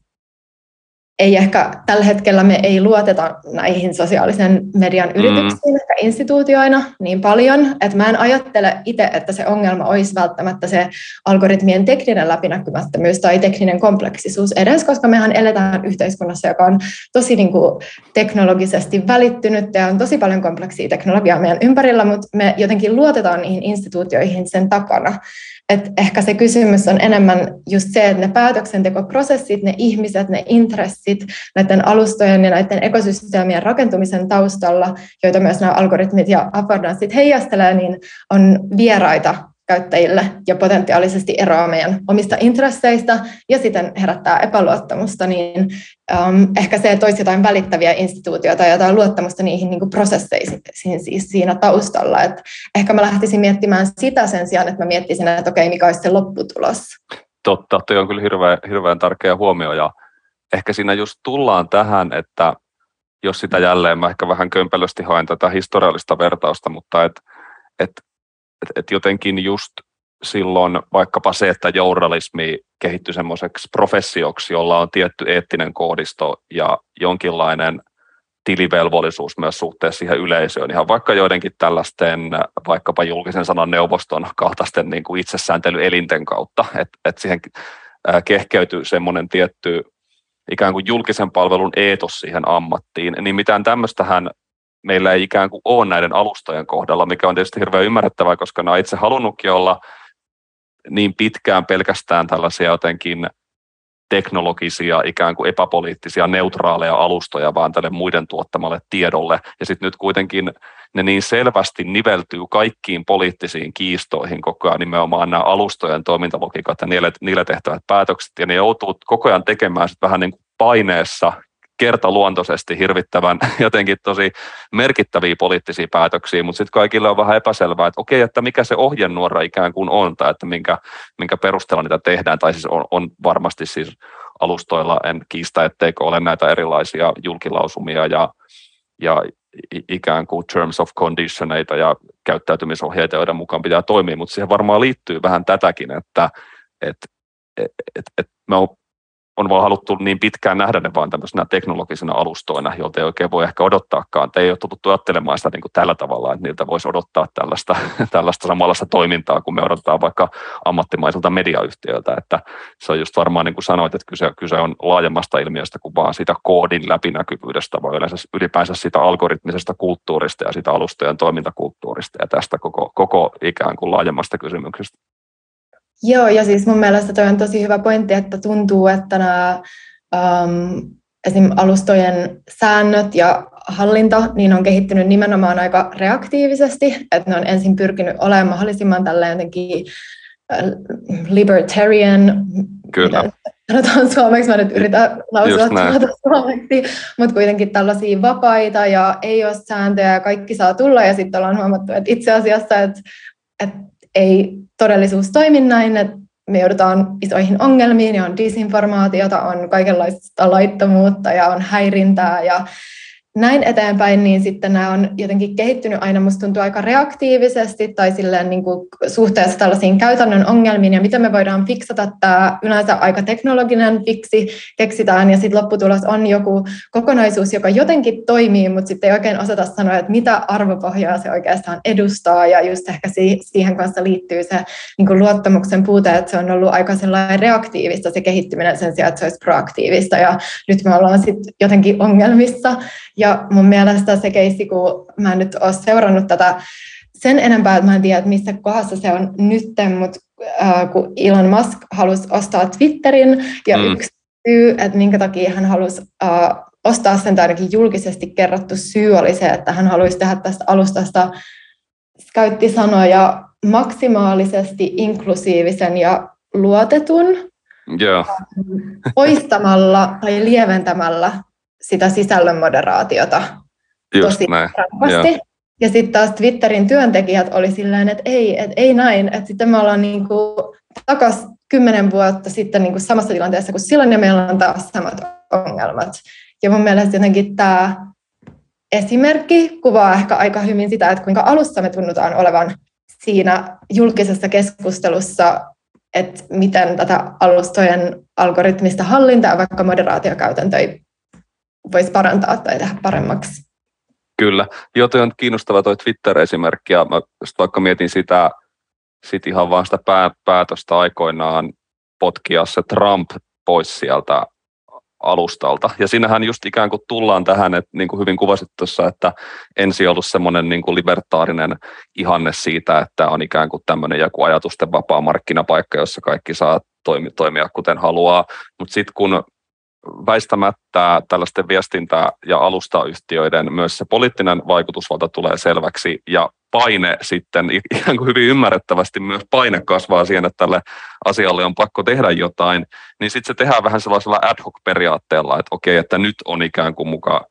[1.22, 5.14] ei ehkä tällä hetkellä me ei luoteta näihin sosiaalisen median mm.
[5.14, 5.76] yrityksiin mm.
[5.76, 10.88] ehkä instituutioina niin paljon, että mä en ajattele itse, että se ongelma olisi välttämättä se
[11.24, 16.78] algoritmien tekninen läpinäkymättömyys tai tekninen kompleksisuus edes, koska mehän eletään yhteiskunnassa, joka on
[17.12, 17.82] tosi niin kuin
[18.14, 23.62] teknologisesti välittynyt ja on tosi paljon kompleksia teknologiaa meidän ympärillä, mutta me jotenkin luotetaan niihin
[23.62, 25.18] instituutioihin sen takana.
[25.68, 31.25] Et ehkä se kysymys on enemmän just se, että ne päätöksentekoprosessit, ne ihmiset, ne intressit
[31.57, 37.98] näiden alustojen ja näiden ekosysteemien rakentumisen taustalla, joita myös nämä algoritmit ja affordanssit heijastelee, niin
[38.31, 45.68] on vieraita käyttäjille ja potentiaalisesti eroaa meidän omista intresseistä ja sitten herättää epäluottamusta, niin
[46.12, 51.54] um, ehkä se toisi jotain välittäviä instituutioita ja jotain luottamusta niihin niin prosesseisiin siis siinä
[51.54, 52.22] taustalla.
[52.22, 52.42] Et
[52.74, 56.11] ehkä mä lähtisin miettimään sitä sen sijaan, että mä miettisin, että okei, mikä olisi se
[56.11, 56.87] lopputulos.
[57.44, 59.90] Totta, tuo on kyllä hirveän, hirveän tärkeä huomio ja
[60.52, 62.54] ehkä siinä just tullaan tähän, että
[63.24, 67.22] jos sitä jälleen, mä ehkä vähän kömpelösti haen tätä historiallista vertausta, mutta että
[67.80, 67.90] et
[68.62, 69.72] että et jotenkin just
[70.22, 77.81] silloin vaikkapa se, että journalismi kehittyi semmoiseksi professioksi, jolla on tietty eettinen koodisto ja jonkinlainen
[78.44, 82.31] tilivelvollisuus myös suhteessa siihen yleisöön, ihan vaikka joidenkin tällaisten,
[82.68, 87.40] vaikkapa julkisen sanan neuvoston kaltaisten niin kuin itsesääntelyelinten kautta, että et siihen
[88.25, 89.83] kehkeytyy semmoinen tietty
[90.53, 94.31] ikään kuin julkisen palvelun eetos siihen ammattiin, niin mitään tämmöistähän
[94.82, 98.70] meillä ei ikään kuin ole näiden alustojen kohdalla, mikä on tietysti hirveän ymmärrettävää, koska ne
[98.70, 99.80] on itse halunnutkin olla
[100.90, 103.26] niin pitkään pelkästään tällaisia jotenkin
[104.08, 109.40] teknologisia, ikään kuin epäpoliittisia, neutraaleja alustoja vaan tälle muiden tuottamalle tiedolle.
[109.60, 110.52] Ja sitten nyt kuitenkin
[110.94, 117.12] ne niin selvästi niveltyy kaikkiin poliittisiin kiistoihin koko ajan nimenomaan nämä alustojen toimintalogiikat ja niille,
[117.20, 121.32] niille tehtävät päätökset, ja ne joutuu koko ajan tekemään sit vähän niin kuin paineessa
[121.82, 124.30] kertaluontoisesti hirvittävän jotenkin tosi
[124.72, 129.40] merkittäviä poliittisia päätöksiä, mutta sitten kaikille on vähän epäselvää, että okei, että mikä se ohjenuora
[129.40, 130.78] ikään kuin on, tai että minkä,
[131.18, 133.92] minkä perusteella niitä tehdään, tai siis on, on varmasti siis
[134.40, 138.28] alustoilla, en kiistä, etteikö ole näitä erilaisia julkilausumia ja,
[139.02, 139.22] ja
[139.88, 145.22] ikään kuin terms of conditioneita ja käyttäytymisohjeita, joiden mukaan pitää toimia, mutta siihen varmaan liittyy
[145.22, 146.30] vähän tätäkin, että
[146.80, 146.96] et,
[147.96, 148.68] et, et, me on
[149.36, 153.44] on vaan haluttu niin pitkään nähdä ne vaan tämmöisenä teknologisena alustoina, jolta ei oikein voi
[153.44, 154.30] ehkä odottaakaan.
[154.30, 157.76] Te ei ole totuttu ajattelemaan sitä niin kuin tällä tavalla, että niiltä voisi odottaa tällaista,
[158.10, 160.28] tällaista samanlaista toimintaa, kun me odotetaan vaikka
[160.64, 162.14] ammattimaiselta mediayhtiöltä.
[162.18, 162.40] Että
[162.78, 166.14] se on just varmaan niin kuin sanoit, että kyse, kyse on laajemmasta ilmiöstä kuin vaan
[166.14, 172.58] siitä koodin läpinäkyvyydestä, vaan yleensä ylipäänsä sitä algoritmisesta kulttuurista ja sitä alustojen toimintakulttuurista ja tästä
[172.58, 174.98] koko, koko ikään kuin laajemmasta kysymyksestä.
[176.02, 179.62] Joo, ja siis mun mielestä toi on tosi hyvä pointti, että tuntuu, että nämä
[180.14, 180.90] um,
[181.26, 181.50] esim.
[181.56, 188.16] alustojen säännöt ja hallinta, niin on kehittynyt nimenomaan aika reaktiivisesti, että ne on ensin pyrkinyt
[188.18, 189.86] olemaan mahdollisimman tällä jotenkin
[190.52, 190.64] äh,
[191.28, 192.46] libertarian,
[192.92, 193.30] Kyllä.
[193.72, 196.82] sanotaan suomeksi, mä nyt yritän lausua tuota suomeksi,
[197.18, 201.58] mutta kuitenkin tällaisia vapaita ja ei ole sääntöjä ja kaikki saa tulla ja sitten ollaan
[201.58, 203.00] huomattu, että itse asiassa, että,
[203.62, 206.16] että ei todellisuus toimi näin, että
[206.51, 212.66] me joudutaan isoihin ongelmiin ja on disinformaatiota, on kaikenlaista laittomuutta ja on häirintää ja
[213.36, 218.50] näin eteenpäin, niin sitten nämä on jotenkin kehittynyt aina, musta tuntuu aika reaktiivisesti tai silleen
[218.50, 222.08] niin kuin suhteessa tällaisiin käytännön ongelmiin ja miten me voidaan fiksata.
[222.20, 228.68] Tämä yleensä aika teknologinen fiksi keksitään ja sitten lopputulos on joku kokonaisuus, joka jotenkin toimii,
[228.68, 232.46] mutta sitten ei oikein osata sanoa, että mitä arvopohjaa se oikeastaan edustaa.
[232.46, 233.08] Ja just ehkä
[233.40, 234.64] siihen kanssa liittyy se
[234.98, 239.08] niin kuin luottamuksen puute, että se on ollut aika sellainen reaktiivista se kehittyminen sen sijaan,
[239.08, 240.16] että se olisi proaktiivista.
[240.16, 242.76] Ja nyt me ollaan sitten jotenkin ongelmissa
[243.22, 246.62] ja mun mielestä se keissi, kun mä en nyt ole seurannut tätä
[247.14, 250.20] sen enempää, että mä en tiedä, että missä kohdassa se on nytten, mutta
[250.62, 253.92] äh, kun Elon Musk halusi ostaa Twitterin, ja mm.
[253.92, 254.08] yksi
[254.48, 256.50] syy, että minkä takia hän halusi äh,
[256.85, 261.30] ostaa sen, tai ainakin julkisesti kerrottu syy oli se, että hän haluaisi tehdä tästä alustasta,
[262.35, 267.26] käytti sanoja maksimaalisesti inklusiivisen ja luotetun,
[268.00, 268.26] yeah.
[269.14, 271.32] poistamalla tai lieventämällä
[271.82, 273.42] sitä sisällön moderaatiota
[274.14, 274.70] Just tosi näin.
[275.80, 279.78] Ja sitten taas Twitterin työntekijät oli silleen, että ei, että ei näin, että sitten me
[279.78, 280.56] ollaan niin kuin
[281.06, 285.20] takas kymmenen vuotta sitten niin kuin samassa tilanteessa kuin silloin, ja meillä on taas samat
[285.52, 286.12] ongelmat.
[286.62, 288.06] Ja mun mielestä jotenkin tämä
[288.92, 292.74] esimerkki kuvaa ehkä aika hyvin sitä, että kuinka alussa me tunnutaan olevan
[293.24, 295.60] siinä julkisessa keskustelussa,
[296.14, 300.98] että miten tätä alustojen algoritmista hallintaa, vaikka moderaatiokäytäntöjä
[301.92, 303.62] voisi parantaa tai tehdä paremmaksi.
[304.38, 304.66] Kyllä.
[304.96, 307.20] Joo, toi on kiinnostava tuo Twitter-esimerkki, ja mä
[307.58, 308.50] vaikka mietin sitä
[309.26, 311.72] sit ihan vaan sitä pää, päätöstä aikoinaan
[312.18, 313.30] potkia se Trump
[313.64, 314.46] pois sieltä
[315.22, 315.90] alustalta.
[315.98, 319.32] Ja siinähän just ikään kuin tullaan tähän, että niin kuin hyvin kuvasit tuossa, että
[319.76, 321.76] ensi ollut semmoinen niin kuin libertaarinen
[322.18, 326.80] ihanne siitä, että on ikään kuin tämmöinen joku ajatusten vapaa markkinapaikka, jossa kaikki saa
[327.36, 328.44] toimia kuten haluaa.
[328.78, 329.44] Mutta sitten kun
[330.06, 338.16] väistämättä tällaisten viestintä- ja alustayhtiöiden myös se poliittinen vaikutusvalta tulee selväksi ja paine sitten ihan
[338.16, 340.80] kuin hyvin ymmärrettävästi myös paine kasvaa siihen, että tälle
[341.24, 342.86] asialle on pakko tehdä jotain,
[343.20, 346.94] niin sitten se tehdään vähän sellaisella ad hoc periaatteella, että okei, että nyt on ikään
[346.94, 347.44] kuin mukaan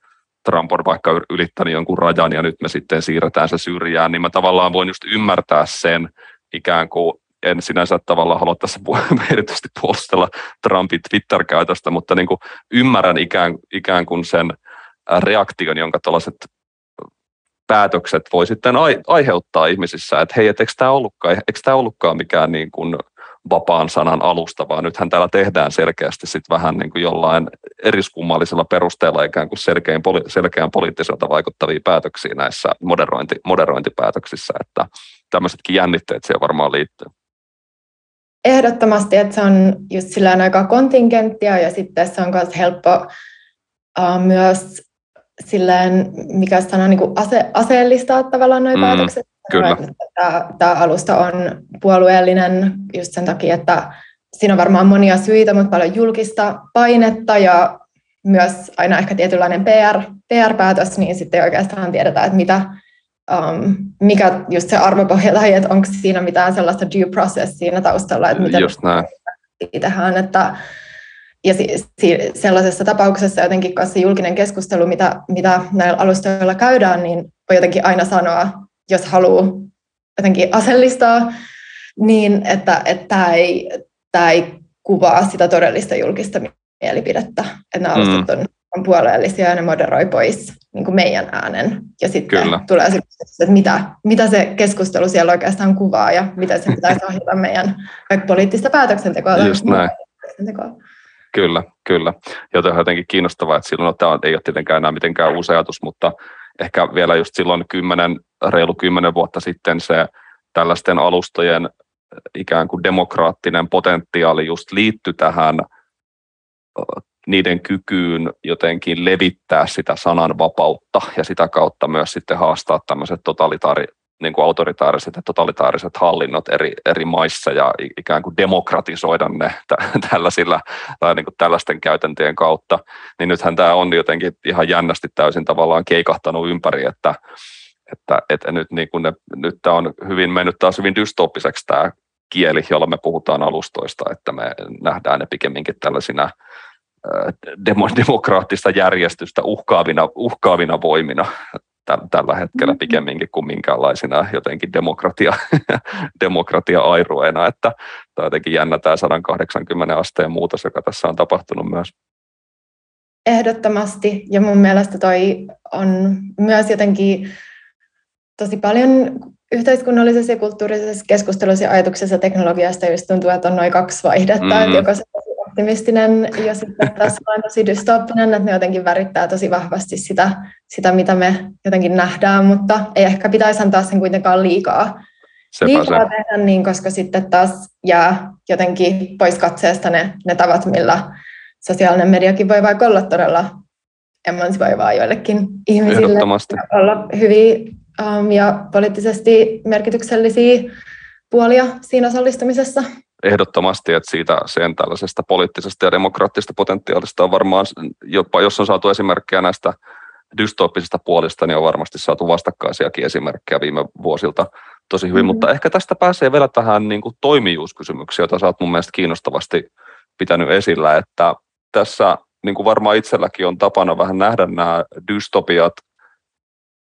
[0.45, 4.29] Trump on vaikka ylittänyt jonkun rajan ja nyt me sitten siirretään se syrjään, niin mä
[4.29, 6.09] tavallaan voin just ymmärtää sen
[6.53, 8.79] ikään kuin en sinänsä tavallaan halua tässä
[9.33, 10.29] erityisesti puolustella
[10.67, 12.37] Trumpin Twitter-käytöstä, mutta niin kuin
[12.71, 14.53] ymmärrän ikään, ikään kuin sen
[15.23, 16.35] reaktion, jonka tällaiset
[17.67, 18.75] päätökset voi sitten
[19.07, 22.95] aiheuttaa ihmisissä, että hei, et eikö tämä ollutkaan, eikö tämä ollutkaan mikään niin kuin
[23.49, 27.47] vapaan sanan alusta, vaan nythän täällä tehdään selkeästi sit vähän niin kuin jollain
[27.83, 34.85] eriskummallisella perusteella ikään kuin selkeän, selkeän poliittiselta vaikuttavia päätöksiä näissä moderointi, moderointipäätöksissä, että
[35.29, 37.07] tämmöisetkin jännitteet siihen varmaan liittyy.
[38.45, 43.07] Ehdottomasti, että se on just sillä aika kontingenttia ja sitten se on myös helppo
[43.99, 44.81] uh, myös
[45.45, 49.27] silleen, mikä sana, niin kuin ase, aseellistaa tavallaan nuo mm, päätökset.
[49.51, 49.77] Kyllä.
[50.21, 51.33] Tämä, tämä alusta on
[51.81, 53.93] puolueellinen just sen takia, että
[54.37, 57.79] siinä on varmaan monia syitä, mutta paljon julkista painetta ja
[58.25, 62.61] myös aina ehkä tietynlainen PR, PR-päätös, niin sitten oikeastaan tiedetään, että mitä,
[63.31, 68.29] um, mikä just se arvopohja tai että onko siinä mitään sellaista due process siinä taustalla,
[68.29, 69.05] että miten just näin.
[69.81, 70.55] tehdään, että
[71.45, 71.67] ja si,
[72.01, 77.17] si, sellaisessa tapauksessa jotenkin kanssa julkinen keskustelu, mitä, mitä näillä alustoilla käydään, niin
[77.49, 78.49] voi jotenkin aina sanoa,
[78.89, 79.45] jos haluaa
[80.17, 81.33] jotenkin asellistaa,
[81.99, 83.69] niin että, että tämä, ei,
[84.11, 86.41] tämä ei kuvaa sitä todellista julkista
[86.83, 88.01] mielipidettä, että nämä mm.
[88.01, 88.45] alustat on,
[88.77, 91.81] on puolueellisia ja ne moderoi pois niin kuin meidän äänen.
[92.01, 92.59] Ja sitten Kyllä.
[92.67, 92.99] tulee se,
[93.39, 97.75] että mitä, mitä se keskustelu siellä oikeastaan kuvaa ja miten se pitäisi ohjata meidän
[98.27, 99.37] poliittista päätöksentekoa.
[99.37, 99.89] Just näin.
[101.33, 102.13] Kyllä, kyllä.
[102.53, 105.81] Joten on jotenkin kiinnostavaa, että silloin no, tämä ei ole tietenkään enää mitenkään uusi ajatus,
[105.83, 106.11] mutta
[106.59, 110.07] ehkä vielä just silloin kymmenen, reilu kymmenen vuotta sitten se
[110.53, 111.69] tällaisten alustojen
[112.35, 115.59] ikään kuin demokraattinen potentiaali just liittyi tähän
[117.27, 123.85] niiden kykyyn jotenkin levittää sitä sananvapautta ja sitä kautta myös sitten haastaa tämmöiset totalitaari,
[124.21, 130.09] niin kuin autoritaariset ja totalitaariset hallinnot eri, eri maissa ja ikään kuin demokratisoida ne t-
[130.09, 130.59] tällaisilla
[130.99, 132.79] tai niin kuin tällaisten käytäntöjen kautta,
[133.19, 137.15] niin nythän tämä on jotenkin ihan jännästi täysin tavallaan keikahtanut ympäri, että,
[137.91, 141.91] että, että nyt, niin kuin ne, nyt tämä on hyvin mennyt taas hyvin dystoppiseksi tämä
[142.29, 146.29] kieli, jolla me puhutaan alustoista, että me nähdään ne pikemminkin tällaisina
[147.97, 151.25] demokraattista järjestystä uhkaavina, uhkaavina voimina
[151.85, 152.77] tällä hetkellä mm-hmm.
[152.77, 155.33] pikemminkin kuin minkäänlaisina jotenkin demokratia,
[156.25, 157.71] demokratia-airueena, että
[158.15, 161.89] tämä jotenkin jännä tämä 180 asteen muutos, joka tässä on tapahtunut myös.
[163.25, 167.29] Ehdottomasti, ja mun mielestä toi on myös jotenkin
[168.37, 169.19] tosi paljon
[169.51, 174.61] yhteiskunnallisessa ja kulttuurisessa keskustelussa ja ajatuksessa teknologiasta just tuntuu, että on noin kaksi vaihdetta, mm.
[174.61, 175.03] että joko se
[175.51, 180.31] optimistinen ja sitten tässä on tosi dystopinen, että ne jotenkin värittää tosi vahvasti sitä,
[180.67, 185.03] sitä, mitä me jotenkin nähdään, mutta ei ehkä pitäisi antaa sen kuitenkaan liikaa,
[185.61, 186.09] liikaa se.
[186.09, 191.03] tehdä niin, koska sitten taas jää jotenkin pois katseesta ne, ne tavat, millä
[191.59, 193.49] sosiaalinen mediakin voi vaikka olla todella
[194.27, 196.19] emansivoivaa joillekin ihmisille.
[196.71, 200.71] Olla hyvin um, ja poliittisesti merkityksellisiä
[201.29, 202.83] puolia siinä osallistumisessa
[203.23, 207.65] ehdottomasti, että siitä sen tällaisesta poliittisesta ja demokraattisesta potentiaalista on varmaan,
[208.03, 209.73] jopa jos on saatu esimerkkejä näistä
[210.37, 214.45] dystoppisista puolista, niin on varmasti saatu vastakkaisiakin esimerkkejä viime vuosilta
[214.89, 215.27] tosi hyvin, mm-hmm.
[215.27, 219.63] mutta ehkä tästä pääsee vielä tähän niin kuin toimijuuskysymyksiä, jota sä oot mun mielestä kiinnostavasti
[220.17, 221.33] pitänyt esillä, että
[221.71, 225.73] tässä niin kuin varmaan itselläkin on tapana vähän nähdä nämä dystopiat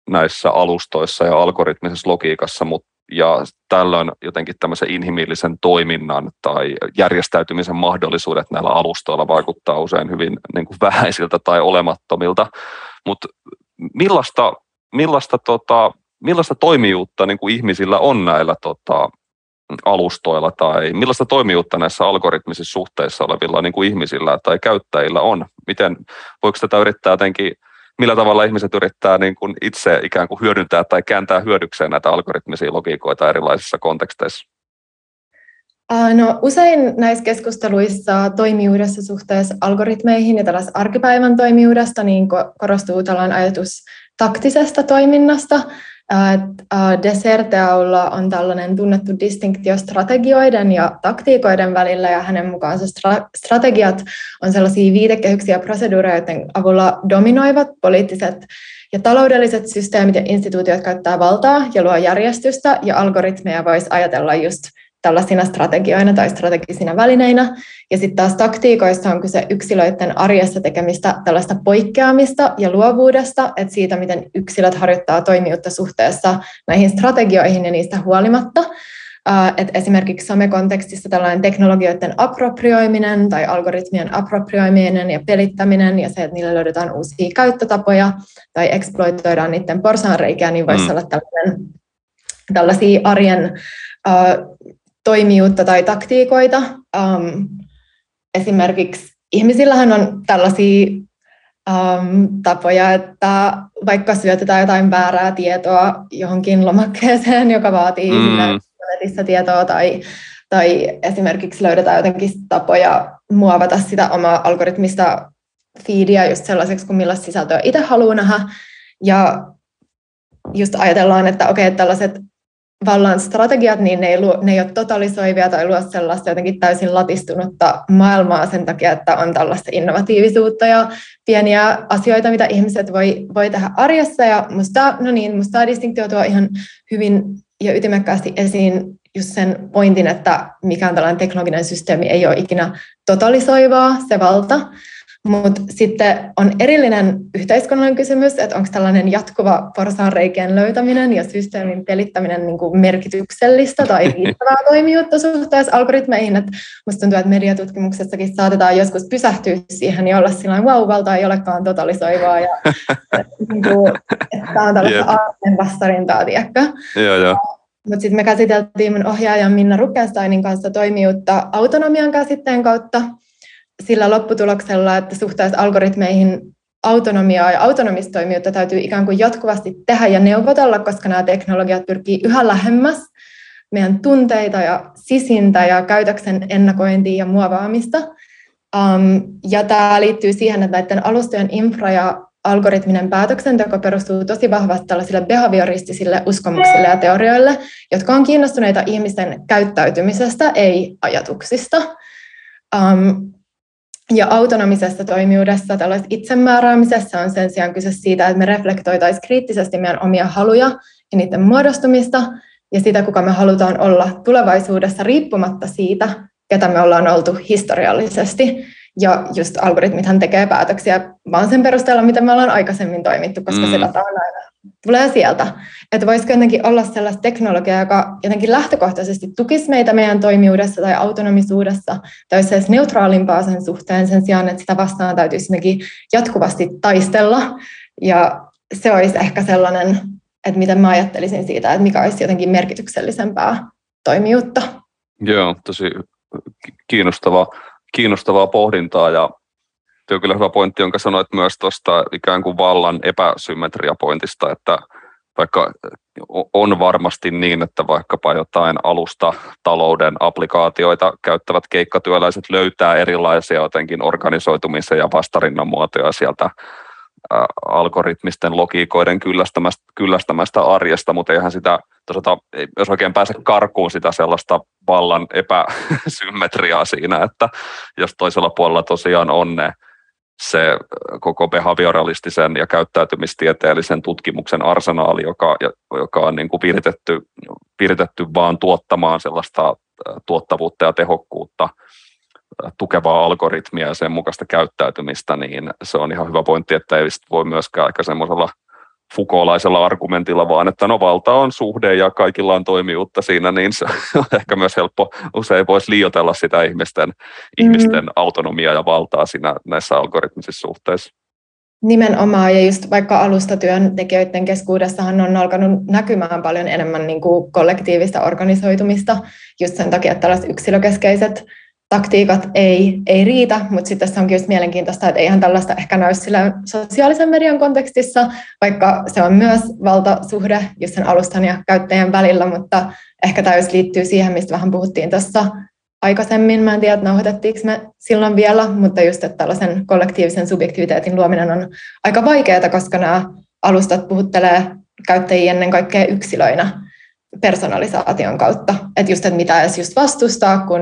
[0.09, 3.37] näissä alustoissa ja algoritmisessa logiikassa, mutta ja
[3.69, 10.77] tällöin jotenkin tämmöisen inhimillisen toiminnan tai järjestäytymisen mahdollisuudet näillä alustoilla vaikuttaa usein hyvin niin kuin
[10.81, 12.47] vähäisiltä tai olemattomilta,
[13.05, 13.27] mutta
[13.93, 14.53] millaista,
[14.95, 15.91] millaista, tota,
[16.23, 19.09] millaista toimijuutta niin kuin ihmisillä on näillä tota,
[19.85, 25.45] alustoilla tai millaista toimijuutta näissä algoritmisissa suhteissa olevilla niin kuin ihmisillä tai käyttäjillä on?
[25.67, 25.97] Miten,
[26.43, 27.53] voiko tätä yrittää jotenkin
[27.99, 32.73] millä tavalla ihmiset yrittää niin kuin itse ikään kuin hyödyntää tai kääntää hyödykseen näitä algoritmisia
[32.73, 34.53] logiikoita erilaisissa konteksteissa?
[36.13, 42.27] No, usein näissä keskusteluissa toimijuudessa suhteessa algoritmeihin ja tällaisessa arkipäivän toimijuudesta niin
[42.57, 43.83] korostuu tällainen ajatus
[44.17, 45.61] taktisesta toiminnasta,
[47.03, 52.85] Deserteaulla on tällainen tunnettu distinktio strategioiden ja taktiikoiden välillä, ja hänen mukaansa
[53.37, 54.03] strategiat
[54.41, 58.45] on sellaisia viitekehyksiä ja proseduureja, joiden avulla dominoivat poliittiset
[58.93, 64.63] ja taloudelliset systeemit ja instituutiot käyttää valtaa ja luo järjestystä, ja algoritmeja voisi ajatella just
[65.03, 67.55] tällaisina strategioina tai strategisina välineinä.
[67.91, 73.97] Ja sitten taas taktiikoissa on kyse yksilöiden arjessa tekemistä tällaista poikkeamista ja luovuudesta, että siitä,
[73.97, 78.63] miten yksilöt harjoittaa toimijuutta suhteessa näihin strategioihin ja niistä huolimatta.
[79.57, 86.53] Et esimerkiksi somekontekstissa tällainen teknologioiden approprioiminen tai algoritmien approprioiminen ja pelittäminen ja se, että niille
[86.53, 88.13] löydetään uusia käyttötapoja
[88.53, 90.89] tai exploitoidaan niiden porsaanreikiä, niin voisi mm.
[90.89, 91.67] olla tällainen,
[92.53, 93.59] tällaisia arjen
[95.03, 96.57] toimijuutta tai taktiikoita.
[96.97, 97.47] Um,
[98.37, 100.87] esimerkiksi ihmisillähän on tällaisia
[101.69, 108.59] um, tapoja, että vaikka syötetään jotain väärää tietoa johonkin lomakkeeseen, joka vaatii mm.
[108.91, 110.01] netissä tietoa, tai,
[110.49, 115.31] tai esimerkiksi löydetään jotenkin tapoja muovata sitä omaa algoritmista
[115.87, 118.39] feedia just sellaiseksi kuin millaista sisältöä itse haluaa nähdä.
[119.03, 119.47] Ja
[120.53, 122.11] just ajatellaan, että okei, okay, tällaiset
[122.85, 126.93] vallan strategiat, niin ne ei, luo, ne ei ole totalisoivia tai luo sellaista jotenkin täysin
[126.93, 130.91] latistunutta maailmaa sen takia, että on tällaista innovatiivisuutta ja
[131.25, 134.25] pieniä asioita, mitä ihmiset voi, voi tehdä arjessa.
[134.25, 136.49] Ja musta, no niin, musta tämä distinktio tuo ihan
[136.91, 137.23] hyvin
[137.63, 143.97] ja ytimekkäästi esiin just sen pointin, että mikään tällainen teknologinen systeemi ei ole ikinä totalisoivaa,
[144.09, 144.59] se valta,
[145.27, 152.45] mutta sitten on erillinen yhteiskunnallinen kysymys, että onko tällainen jatkuva porsaanreikien löytäminen ja systeemin pelittäminen
[152.45, 156.35] niin kuin merkityksellistä tai riittävää toimijuutta suhteessa algoritmeihin.
[156.35, 156.45] Et
[156.85, 161.63] musta tuntuu, että mediatutkimuksessakin saatetaan joskus pysähtyä siihen ja olla sillä wow, valta ei olekaan
[161.63, 162.57] totalisoivaa ja
[163.49, 163.93] niin kuin,
[164.31, 165.09] että tämä on tällaista yep.
[165.09, 166.61] arven vastarintaa, tiedätkö?
[166.95, 167.37] Joo, joo.
[167.87, 173.01] Mutta sitten me käsiteltiin mun ohjaajan Minna Rukensteinin kanssa toimijuutta autonomian käsitteen kautta,
[173.83, 176.41] sillä lopputuloksella, että suhteessa algoritmeihin
[176.83, 182.47] autonomiaa ja autonomistoimijuutta täytyy ikään kuin jatkuvasti tehdä ja neuvotella, koska nämä teknologiat pyrkii yhä
[182.47, 182.97] lähemmäs
[183.71, 187.97] meidän tunteita ja sisintä ja käytöksen ennakointia ja muovaamista.
[188.75, 194.85] Um, ja tämä liittyy siihen, että näiden alustojen infra ja algoritminen päätöksenteko perustuu tosi vahvasti
[194.87, 197.59] tällaisille behavioristisille uskomuksille ja teorioille,
[197.91, 201.77] jotka on kiinnostuneita ihmisten käyttäytymisestä, ei ajatuksista.
[202.75, 203.33] Um,
[204.11, 210.03] ja autonomisessa toimijuudessa, tällaisessa itsemääräämisessä on sen sijaan kyse siitä, että me reflektoitaisiin kriittisesti meidän
[210.03, 210.65] omia haluja
[211.11, 212.23] ja niiden muodostumista
[212.73, 216.09] ja sitä, kuka me halutaan olla tulevaisuudessa riippumatta siitä,
[216.49, 218.65] ketä me ollaan oltu historiallisesti.
[218.99, 223.71] Ja just algoritmithan tekee päätöksiä vaan sen perusteella, mitä me ollaan aikaisemmin toimittu, koska mm.
[223.71, 224.49] se data on aina,
[224.85, 225.47] tulee sieltä.
[225.91, 231.97] Että voisiko jotenkin olla sellaista teknologiaa, joka jotenkin lähtökohtaisesti tukisi meitä meidän toimijuudessa tai autonomisuudessa,
[232.29, 235.79] tai olisi edes neutraalimpaa sen suhteen sen sijaan, että sitä vastaan täytyisi jotenkin
[236.13, 237.59] jatkuvasti taistella.
[238.01, 239.99] Ja se olisi ehkä sellainen,
[240.47, 243.67] että miten mä ajattelisin siitä, että mikä olisi jotenkin merkityksellisempää
[244.03, 244.61] toimijuutta.
[245.21, 245.83] Joo, tosi
[246.87, 247.47] kiinnostava
[247.95, 249.29] kiinnostavaa pohdintaa ja
[250.07, 254.77] tuo kyllä hyvä pointti, jonka sanoit myös tuosta ikään kuin vallan epäsymmetriapointista, että
[255.37, 255.71] vaikka
[256.53, 259.33] on varmasti niin, että vaikkapa jotain alusta
[259.63, 266.49] talouden applikaatioita käyttävät keikkatyöläiset löytää erilaisia jotenkin organisoitumisen ja vastarinnan muotoja sieltä
[267.65, 272.37] algoritmisten logiikoiden kyllästämästä, kyllästämästä arjesta, mutta eihän sitä, tosata,
[272.79, 277.49] jos oikein pääse karkuun sitä sellaista vallan epäsymmetriaa siinä, että
[277.97, 279.73] jos toisella puolella tosiaan on ne,
[280.41, 280.77] se
[281.21, 285.57] koko behavioralistisen ja käyttäytymistieteellisen tutkimuksen arsenaali, joka,
[285.97, 287.21] joka on niin kuin viritetty,
[287.79, 289.75] viritetty vaan tuottamaan sellaista
[290.25, 291.69] tuottavuutta ja tehokkuutta–
[292.77, 297.45] tukevaa algoritmia ja sen mukaista käyttäytymistä, niin se on ihan hyvä pointti, että ei voi
[297.45, 298.49] myöskään aika semmoisella
[299.15, 303.85] fukolaisella argumentilla, vaan että no valta on suhde ja kaikilla on toimijuutta siinä, niin se
[304.15, 307.65] on ehkä myös helppo, usein voisi liioitella sitä ihmisten, mm-hmm.
[307.65, 311.13] ihmisten autonomiaa ja valtaa siinä näissä algoritmisissa suhteissa.
[311.83, 319.17] Nimenomaan, ja just vaikka alustatyöntekijöiden keskuudessahan on alkanut näkymään paljon enemmän niin kuin kollektiivista organisoitumista,
[319.61, 321.45] just sen takia, että tällaiset yksilökeskeiset
[321.93, 326.13] taktiikat ei, ei riitä, mutta sitten tässä onkin just mielenkiintoista, että eihän tällaista ehkä näy
[326.13, 328.31] sillä sosiaalisen median kontekstissa,
[328.61, 332.85] vaikka se on myös valtasuhde just sen alustan ja käyttäjän välillä, mutta
[333.23, 335.45] ehkä tämä liittyy siihen, mistä vähän puhuttiin tuossa
[336.01, 336.59] aikaisemmin.
[336.59, 341.51] Mä en tiedä, että nauhoitettiinko me silloin vielä, mutta just, että tällaisen kollektiivisen subjektiviteetin luominen
[341.51, 341.69] on
[342.03, 343.25] aika vaikeaa, koska nämä
[343.61, 344.65] alustat puhuttelee
[345.07, 346.82] käyttäjiä ennen kaikkea yksilöinä
[347.41, 348.75] personalisaation kautta.
[348.97, 350.81] Että just, että mitä edes just vastustaa, kun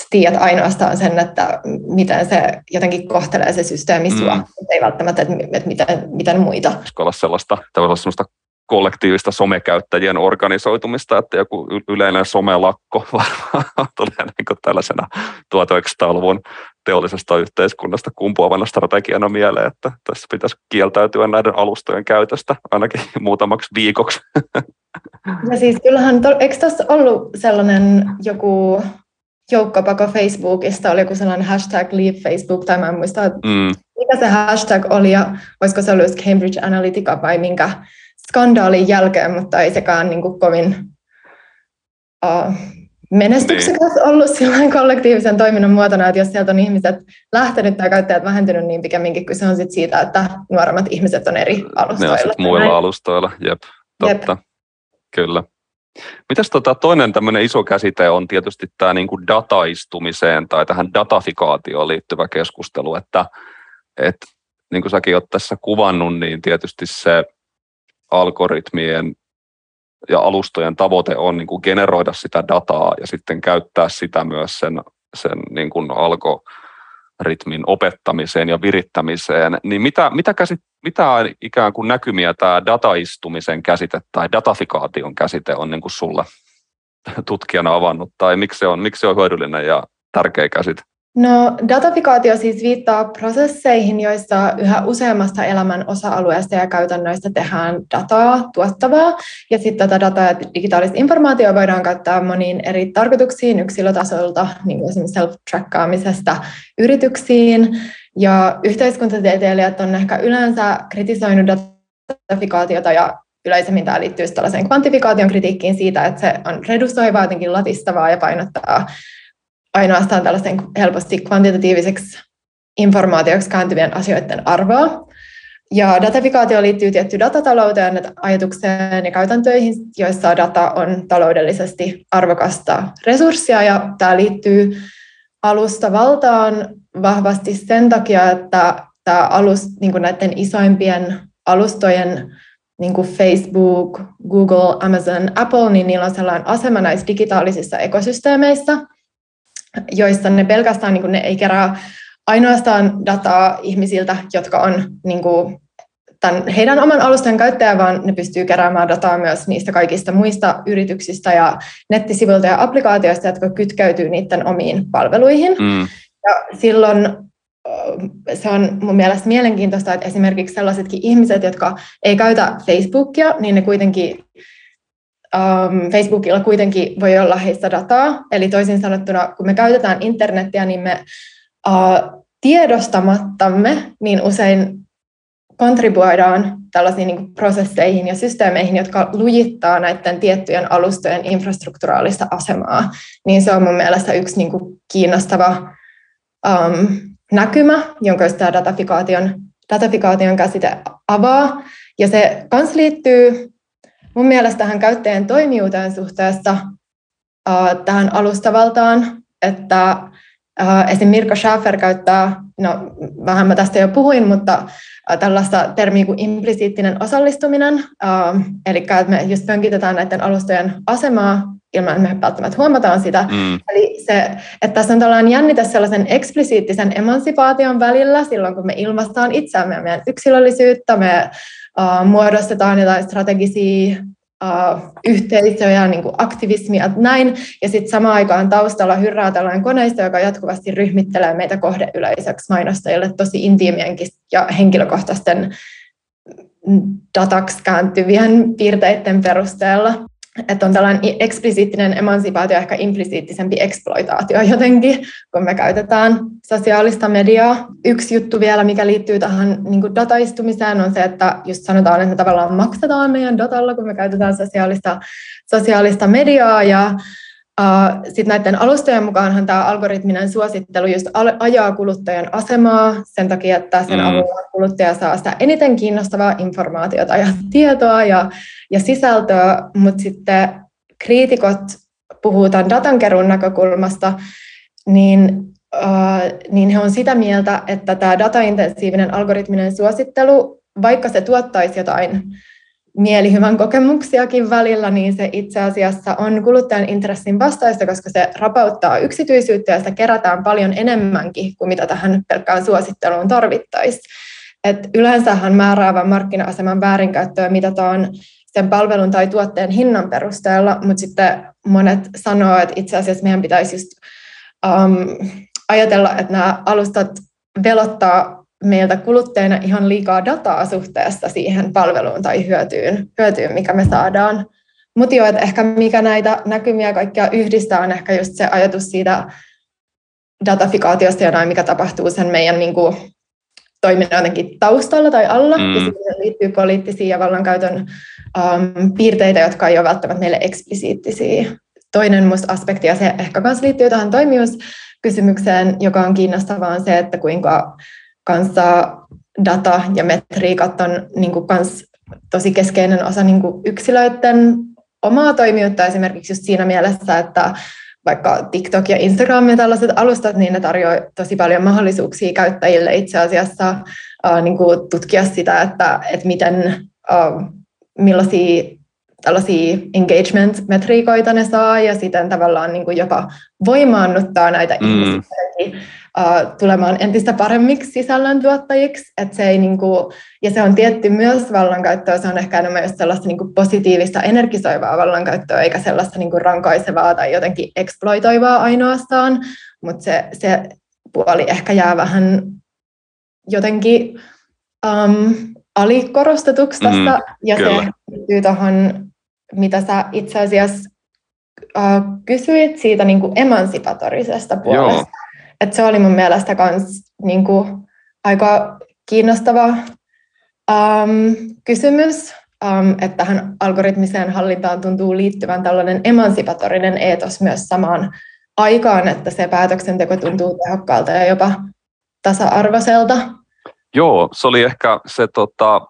[0.00, 4.44] sä tiedät ainoastaan sen, että miten se jotenkin kohtelee se systeemi sua, mm.
[4.70, 6.72] ei välttämättä, että, että miten, miten muita.
[6.98, 8.24] olla sellaista, sellaista
[8.66, 15.06] kollektiivista somekäyttäjien organisoitumista, että joku yleinen somelakko varmaan tulee niin tällaisena
[15.54, 16.40] 1900-luvun
[16.84, 24.20] teollisesta yhteiskunnasta kumpuavana strategiana mieleen, että tässä pitäisi kieltäytyä näiden alustojen käytöstä ainakin muutamaksi viikoksi.
[25.50, 28.82] Ja siis kyllähän, eikö tässä ollut sellainen joku
[29.52, 33.72] joukkopako Facebookista, oli joku sellainen hashtag leave Facebook, tai mä en muista, mm.
[33.98, 37.70] mikä se hashtag oli, ja olisiko se ollut Cambridge Analytica vai minkä
[38.28, 40.76] skandaalin jälkeen, mutta ei sekään niin kuin kovin
[42.26, 42.54] uh,
[43.10, 44.04] menestyksekäs niin.
[44.04, 46.96] ollut silloin kollektiivisen toiminnan muotona, että jos sieltä on ihmiset
[47.32, 51.64] lähtenyt tai käyttäjät vähentynyt, niin pikemminkin kyse on sit siitä, että nuoremmat ihmiset on eri
[51.76, 52.16] alustoilla.
[52.16, 53.60] Ne on muilla alustoilla, jep,
[53.98, 54.38] totta, jep.
[55.14, 55.44] Kyllä.
[56.28, 62.28] Mitäs tota, toinen tämmöinen iso käsite on tietysti tämä niinku dataistumiseen tai tähän datafikaatioon liittyvä
[62.28, 63.26] keskustelu, että
[63.96, 64.16] et,
[64.70, 67.24] niin kuin säkin olet tässä kuvannut, niin tietysti se
[68.10, 69.14] algoritmien
[70.08, 74.80] ja alustojen tavoite on niin kuin generoida sitä dataa ja sitten käyttää sitä myös sen,
[75.14, 76.61] sen niin kuin algoritmin
[77.66, 84.28] opettamiseen ja virittämiseen, niin mitä, mitä, käsit, mitä ikään kuin näkymiä tämä dataistumisen käsite tai
[84.32, 86.24] datafikaation käsite on niin kuin sulle
[87.26, 90.82] tutkijana avannut, tai miksi se on, miksi se on hyödyllinen ja tärkeä käsite?
[91.16, 99.18] No, datafikaatio siis viittaa prosesseihin, joissa yhä useammasta elämän osa-alueesta ja käytännöistä tehdään dataa tuottavaa.
[99.50, 104.90] Ja sitten tätä dataa ja digitaalista informaatiota voidaan käyttää moniin eri tarkoituksiin yksilötasolta, niin kuin
[104.90, 106.36] esimerkiksi self-trackkaamisesta
[106.78, 107.80] yrityksiin.
[108.18, 116.04] Ja yhteiskuntatieteilijät on ehkä yleensä kritisoinut datafikaatiota ja yleisemmin tämä liittyy tällaiseen kvantifikaation kritiikkiin siitä,
[116.04, 118.86] että se on redusoivaa, jotenkin latistavaa ja painottaa
[119.74, 122.18] ainoastaan tällaisten helposti kvantitatiiviseksi
[122.78, 125.08] informaatioksi kääntyvien asioiden arvoa.
[125.70, 133.62] Ja datafikaatio liittyy tietty datatalouteen, ajatukseen ja käytäntöihin, joissa data on taloudellisesti arvokasta resurssia.
[133.62, 134.76] Ja tämä liittyy
[135.42, 136.68] alustavaltaan
[137.02, 142.36] vahvasti sen takia, että tämä alus, niin kuin näiden isoimpien alustojen
[142.80, 148.78] niin kuin Facebook, Google, Amazon, Apple, niin niillä on sellainen asema näissä digitaalisissa ekosysteemeissä,
[149.92, 151.76] joissa ne pelkästään niin kuin ne ei kerää
[152.26, 155.58] ainoastaan dataa ihmisiltä, jotka on niin kuin,
[156.20, 161.32] tämän heidän oman alustan käyttäjä, vaan ne pystyy keräämään dataa myös niistä kaikista muista yrityksistä
[161.32, 161.58] ja
[161.90, 165.56] nettisivuilta ja applikaatioista, jotka kytkeytyy niiden omiin palveluihin.
[165.58, 165.80] Mm.
[166.28, 167.08] Ja silloin
[168.34, 173.62] se on mun mielestä mielenkiintoista, että esimerkiksi sellaisetkin ihmiset, jotka ei käytä Facebookia, niin ne
[173.62, 174.24] kuitenkin
[175.36, 178.24] um, Facebookilla kuitenkin voi olla heistä dataa.
[178.32, 181.04] Eli toisin sanottuna, kun me käytetään internettiä, niin me
[181.68, 184.78] uh, tiedostamattamme niin usein
[185.56, 192.90] kontribuoidaan tällaisiin niin prosesseihin ja systeemeihin, jotka lujittaa näiden tiettyjen alustojen infrastrukturaalista asemaa,
[193.26, 195.72] niin se on mun mielestä yksi niin kuin kiinnostava
[196.48, 196.86] um,
[197.32, 199.34] näkymä, jonka tämä datafikaation,
[199.72, 200.76] datafikaation käsite
[201.08, 201.62] avaa.
[201.98, 203.52] Ja se myös liittyy
[204.14, 206.56] mun mielestä tähän käyttäjän toimijuuteen suhteessa
[207.48, 209.96] uh, tähän alustavaltaan, että
[210.88, 211.08] esim.
[211.08, 212.70] Mirko Schaffer käyttää, no
[213.26, 214.62] vähän mä tästä jo puhuin, mutta
[215.20, 217.84] tällaista termiä kuin implisiittinen osallistuminen,
[218.66, 221.42] eli että me just pönkitetään näiden alustojen asemaa
[221.74, 223.22] ilman, että me välttämättä huomataan sitä.
[223.30, 223.60] Mm.
[223.70, 224.30] Eli se,
[224.62, 229.82] että tässä on tällainen jännite sellaisen eksplisiittisen emansipaation välillä silloin, kun me ilmaistaan itseämme ja
[229.82, 231.30] meidän yksilöllisyyttä, me
[232.04, 233.96] muodostetaan jotain strategisia
[234.44, 240.20] uh, yhteisöjä, niin kuin aktivismia, näin, ja sitten samaan aikaan taustalla hyrrää tällainen koneisto, joka
[240.20, 245.54] jatkuvasti ryhmittelee meitä kohdeyleisöksi mainostajille tosi intiimienkin ja henkilökohtaisten
[247.18, 250.06] dataksi kääntyvien piirteiden perusteella
[250.48, 257.66] että on tällainen eksplisiittinen emansipaatio, ehkä implisiittisempi eksploitaatio jotenkin, kun me käytetään sosiaalista mediaa.
[257.84, 262.16] Yksi juttu vielä, mikä liittyy tähän niin dataistumiseen, on se, että just sanotaan, että me
[262.16, 265.00] tavallaan maksetaan meidän datalla, kun me käytetään sosiaalista,
[265.50, 266.94] sosiaalista mediaa, ja
[267.60, 271.06] Uh, Sitten näiden alustojen mukaanhan tämä algoritminen suosittelu just
[271.38, 274.06] ajaa kuluttajan asemaa sen takia, että sen mm.
[274.06, 278.30] avulla kuluttaja saa sitä eniten kiinnostavaa informaatiota ja tietoa ja,
[278.70, 280.48] ja sisältöä, mutta sitten
[280.98, 281.60] kriitikot
[282.22, 284.12] puhuu tämän datankeruun näkökulmasta,
[284.86, 285.42] niin,
[285.76, 292.22] uh, niin he on sitä mieltä, että tämä dataintensiivinen algoritminen suosittelu, vaikka se tuottaisi jotain
[292.98, 299.72] mielihyvän kokemuksiakin välillä, niin se itse asiassa on kuluttajan intressin vastaista, koska se rapauttaa yksityisyyttä
[299.72, 304.02] ja sitä kerätään paljon enemmänkin kuin mitä tähän pelkkään suositteluun tarvittaisiin.
[304.64, 308.08] Et yleensähän määräävän markkina-aseman väärinkäyttöä mitataan
[308.46, 313.76] sen palvelun tai tuotteen hinnan perusteella, mutta sitten monet sanoo, että itse asiassa meidän pitäisi
[313.76, 313.88] just
[314.66, 314.96] um,
[315.68, 317.10] ajatella, että nämä alustat
[317.64, 324.46] velottaa meiltä kuluttajina ihan liikaa dataa suhteessa siihen palveluun tai hyötyyn, hyötyyn mikä me saadaan.
[324.96, 329.30] Mutta joo, että ehkä mikä näitä näkymiä kaikkia yhdistää, on ehkä just se ajatus siitä
[330.44, 332.96] datafikaatiosta ja näin, mikä tapahtuu sen meidän niin kuin,
[333.80, 335.74] toiminnan jotenkin taustalla tai alla, mm.
[335.74, 337.86] ja siihen liittyy poliittisia ja vallankäytön
[338.38, 341.52] um, piirteitä, jotka ei ole välttämättä meille eksplisiittisiä.
[341.92, 346.98] Toinen musta aspekti, ja se ehkä myös liittyy tähän toimijuuskysymykseen, joka on kiinnostavaa, on se,
[346.98, 347.76] että kuinka
[348.24, 348.96] kanssa
[349.44, 351.84] data ja metriikat on niin kuin kans
[352.30, 354.56] tosi keskeinen osa niin kuin yksilöiden
[355.02, 357.54] omaa toimijuutta esimerkiksi just siinä mielessä, että
[358.06, 363.18] vaikka TikTok ja Instagram ja tällaiset alustat, niin ne tarjoavat tosi paljon mahdollisuuksia käyttäjille itse
[363.18, 363.76] asiassa
[364.26, 367.42] uh, niin kuin tutkia sitä, että, että miten, uh,
[367.98, 368.81] millaisia
[369.22, 373.28] tällaisia engagement-metriikoita ne saa ja sitten tavallaan niin kuin jopa
[373.64, 375.02] voimaannuttaa näitä mm.
[375.02, 375.82] ihmisiä
[376.18, 379.12] uh, tulemaan entistä paremmiksi sisällöntuottajiksi.
[379.18, 380.12] Et se ei, niin kuin,
[380.42, 384.22] ja se on tietty myös vallankäyttöä, se on ehkä enemmän just sellaista niin kuin positiivista,
[384.22, 389.40] energisoivaa vallankäyttöä, eikä sellaista niin kuin rankaisevaa tai jotenkin exploitoivaa ainoastaan,
[389.82, 390.62] mutta se, se
[391.12, 392.42] puoli ehkä jää vähän
[393.48, 394.20] jotenkin
[394.86, 395.34] um,
[395.76, 397.84] alikorostetuksi tässä, mm, ja kyllä.
[397.84, 399.06] se liittyy tuohon,
[399.54, 400.90] mitä sä itse asiassa
[401.76, 404.98] uh, kysyit siitä niin kuin emansipatorisesta puolesta.
[404.98, 405.06] Joo.
[405.60, 406.82] Et se oli mun mielestä myös
[407.22, 407.66] niin kuin,
[408.24, 408.78] aika
[409.08, 409.66] kiinnostava
[410.70, 412.34] um, kysymys,
[412.64, 418.12] um, että tähän algoritmiseen hallintaan tuntuu liittyvän tällainen emansipatorinen eetos myös samaan
[418.56, 421.52] aikaan, että se päätöksenteko tuntuu tehokkaalta ja jopa
[422.22, 423.14] tasa-arvoiselta.
[423.94, 425.80] Joo, se oli ehkä se, tota,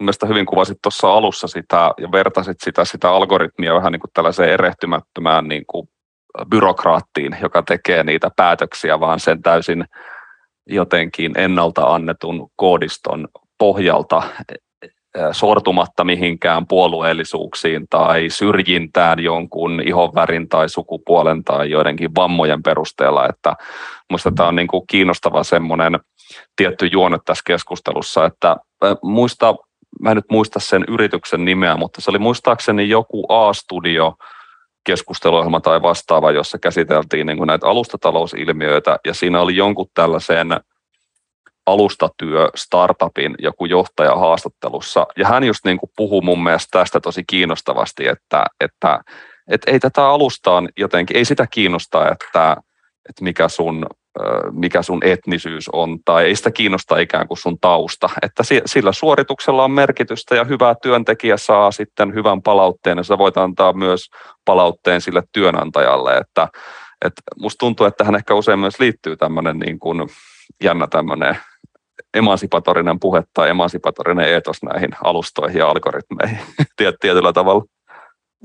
[0.00, 4.52] mielestäni hyvin kuvasit tuossa alussa sitä ja vertasit sitä, sitä algoritmia vähän niin kuin tällaiseen
[4.52, 5.88] erehtymättömään niin kuin
[6.50, 9.84] byrokraattiin, joka tekee niitä päätöksiä, vaan sen täysin
[10.66, 13.28] jotenkin ennalta annetun koodiston
[13.58, 14.22] pohjalta
[15.32, 23.28] sortumatta mihinkään puolueellisuuksiin tai syrjintään jonkun ihonvärin tai sukupuolen tai joidenkin vammojen perusteella.
[23.28, 23.54] Että
[24.10, 26.00] minusta tämä on niin kuin kiinnostava semmoinen
[26.56, 28.56] tietty juone tässä keskustelussa, että
[29.02, 29.54] muista,
[30.00, 34.14] mä en nyt muista sen yrityksen nimeä, mutta se oli muistaakseni joku A-studio,
[34.84, 40.60] keskusteluohjelma tai vastaava, jossa käsiteltiin niin kuin näitä alustatalousilmiöitä, ja siinä oli jonkun tällaisen
[41.66, 47.24] alustatyö startupin joku johtaja haastattelussa, ja hän just niin kuin puhuu mun mielestä tästä tosi
[47.26, 49.00] kiinnostavasti, että, että,
[49.50, 52.56] että ei tätä alustaan jotenkin, ei sitä kiinnosta, että,
[53.08, 53.86] että mikä sun
[54.52, 58.08] mikä sun etnisyys on, tai ei sitä kiinnosta ikään kuin sun tausta.
[58.22, 63.36] Että sillä suorituksella on merkitystä ja hyvä työntekijä saa sitten hyvän palautteen ja sä voit
[63.36, 64.10] antaa myös
[64.44, 66.16] palautteen sille työnantajalle.
[66.16, 66.48] Että,
[67.04, 70.08] että musta tuntuu, että tähän ehkä usein myös liittyy tämmöinen niin kuin
[70.64, 71.36] jännä tämmöinen
[72.14, 76.38] emansipatorinen puhe tai emansipatorinen eetos näihin alustoihin ja algoritmeihin
[77.00, 77.64] tietyllä tavalla.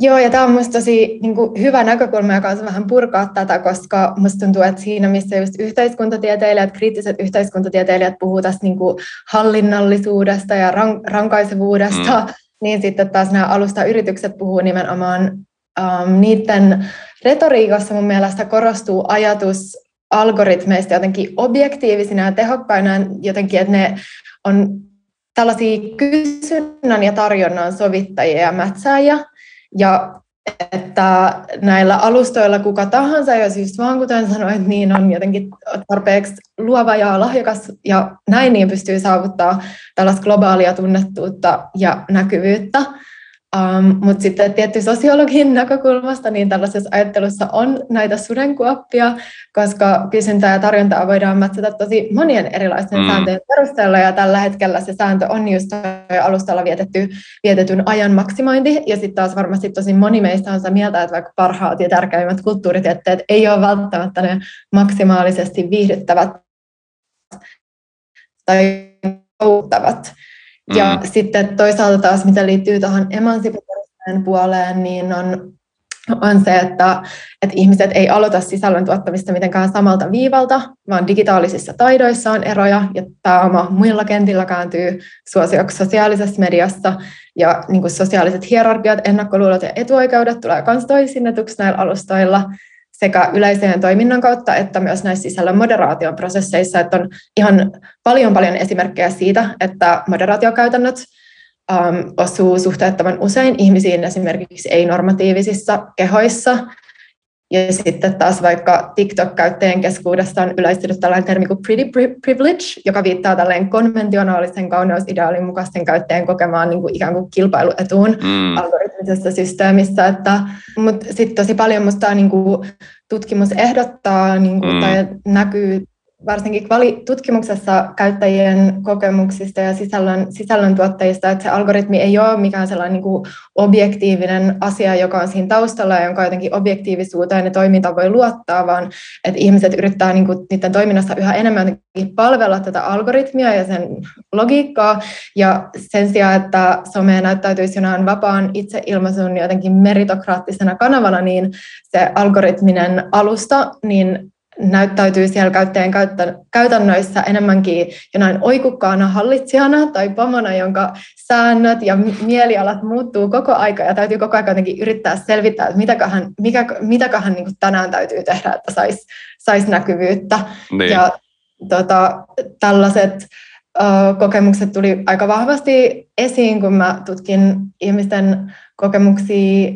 [0.01, 3.59] Joo, ja tämä on minusta tosi niin kuin, hyvä näkökulma, joka on vähän purkaa tätä,
[3.59, 8.97] koska minusta tuntuu, että siinä, missä just yhteiskuntatieteilijät, kriittiset yhteiskuntatieteilijät puhuu tästä niin kuin,
[9.31, 12.33] hallinnallisuudesta ja rank- rankaisevuudesta, mm.
[12.61, 15.31] niin sitten taas nämä alustayritykset puhuu nimenomaan
[15.79, 16.85] um, niiden
[17.25, 19.77] retoriikassa mun mielestä korostuu ajatus
[20.11, 22.91] algoritmeista jotenkin objektiivisina ja tehokkaina
[23.21, 23.95] jotenkin, että ne
[24.43, 24.69] on
[25.35, 29.19] tällaisia kysynnän ja tarjonnan sovittajia ja mätsääjiä,
[29.77, 30.21] ja
[30.71, 35.49] että näillä alustoilla kuka tahansa, jos just vaan kuten sanoit, niin on jotenkin
[35.87, 39.63] tarpeeksi luova ja lahjakas ja näin niin pystyy saavuttaa
[39.95, 42.79] tällaista globaalia tunnettuutta ja näkyvyyttä.
[43.57, 49.17] Um, Mutta sitten tietty sosiologin näkökulmasta, niin tällaisessa ajattelussa on näitä sudenkuoppia,
[49.53, 53.07] koska kysyntää ja tarjontaa voidaan mätsätä tosi monien erilaisten mm.
[53.07, 55.67] sääntöjen perusteella, ja tällä hetkellä se sääntö on just
[56.23, 57.09] alustalla vietetty,
[57.43, 61.33] vietetyn ajan maksimointi, ja sitten taas varmasti tosi moni meistä on sitä mieltä, että vaikka
[61.35, 64.39] parhaat ja tärkeimmät kulttuuritieteet ei ole välttämättä ne
[64.75, 66.29] maksimaalisesti viihdyttävät
[68.45, 68.89] tai
[69.37, 70.13] kouluttavat.
[70.75, 71.07] Ja mm.
[71.07, 75.53] sitten toisaalta taas, mitä liittyy tuohon emansipatoriseen puoleen, niin on,
[76.21, 77.01] on se, että,
[77.41, 83.03] että ihmiset ei aloita sisällön tuottamista mitenkään samalta viivalta, vaan digitaalisissa taidoissa on eroja, ja
[83.23, 84.99] pääoma muilla kentillä kääntyy
[85.29, 86.93] suosioksi sosiaalisessa mediassa,
[87.35, 92.43] ja niin kuin sosiaaliset hierarkiat, ennakkoluulot ja etuoikeudet tulee myös toisinnetuksi näillä alustoilla,
[92.99, 97.71] sekä yleiseen toiminnan kautta että myös näissä sisällön moderaation prosesseissa, että on ihan
[98.03, 101.03] paljon paljon esimerkkejä siitä, että moderaatiokäytännöt
[101.71, 106.57] um, osuu suhteettoman usein ihmisiin esimerkiksi ei-normatiivisissa kehoissa,
[107.51, 111.91] ja sitten taas vaikka TikTok-käyttäjien keskuudessa on yleistynyt tällainen termi kuin pretty
[112.21, 118.57] privilege, joka viittaa tällainen konventionaalisen kauneusideaalin mukaisten käyttäjien kokemaan niin kuin ikään kuin kilpailuetuun mm.
[118.57, 120.07] algoritmisessa systeemissä.
[120.07, 120.39] Että,
[120.77, 122.69] mutta sitten tosi paljon musta niin kuin
[123.09, 124.79] tutkimus ehdottaa niin kuin, mm.
[124.79, 125.83] tai näkyy
[126.25, 126.67] varsinkin
[127.05, 133.25] tutkimuksessa käyttäjien kokemuksista ja sisällön, sisällöntuottajista, että se algoritmi ei ole mikään sellainen niin kuin
[133.55, 138.91] objektiivinen asia, joka on siinä taustalla ja jonka jotenkin objektiivisuuteen ja toiminta voi luottaa, vaan
[139.23, 141.77] että ihmiset yrittää niin kuin, niiden toiminnassa yhä enemmän
[142.15, 143.87] palvella tätä algoritmia ja sen
[144.33, 145.01] logiikkaa,
[145.35, 151.51] ja sen sijaan, että some näyttäytyisi jonain vapaan itseilmaisun jotenkin meritokraattisena kanavana, niin
[151.89, 155.91] se algoritminen alusta, niin näyttäytyy siellä käyttäjän
[156.51, 160.93] käytännöissä enemmänkin jonain oikukkaana hallitsijana tai pomona, jonka
[161.27, 166.27] säännöt ja mielialat muuttuu koko aika ja täytyy koko ajan jotenkin yrittää selvittää, että mitäköhän,
[166.41, 169.07] mikä, mitäköhän niin tänään täytyy tehdä, että saisi
[169.39, 170.39] sais näkyvyyttä.
[170.71, 170.91] Niin.
[170.91, 171.11] Ja
[171.69, 172.23] tota,
[172.59, 173.27] tällaiset
[174.19, 179.71] kokemukset tuli aika vahvasti esiin, kun mä tutkin ihmisten kokemuksia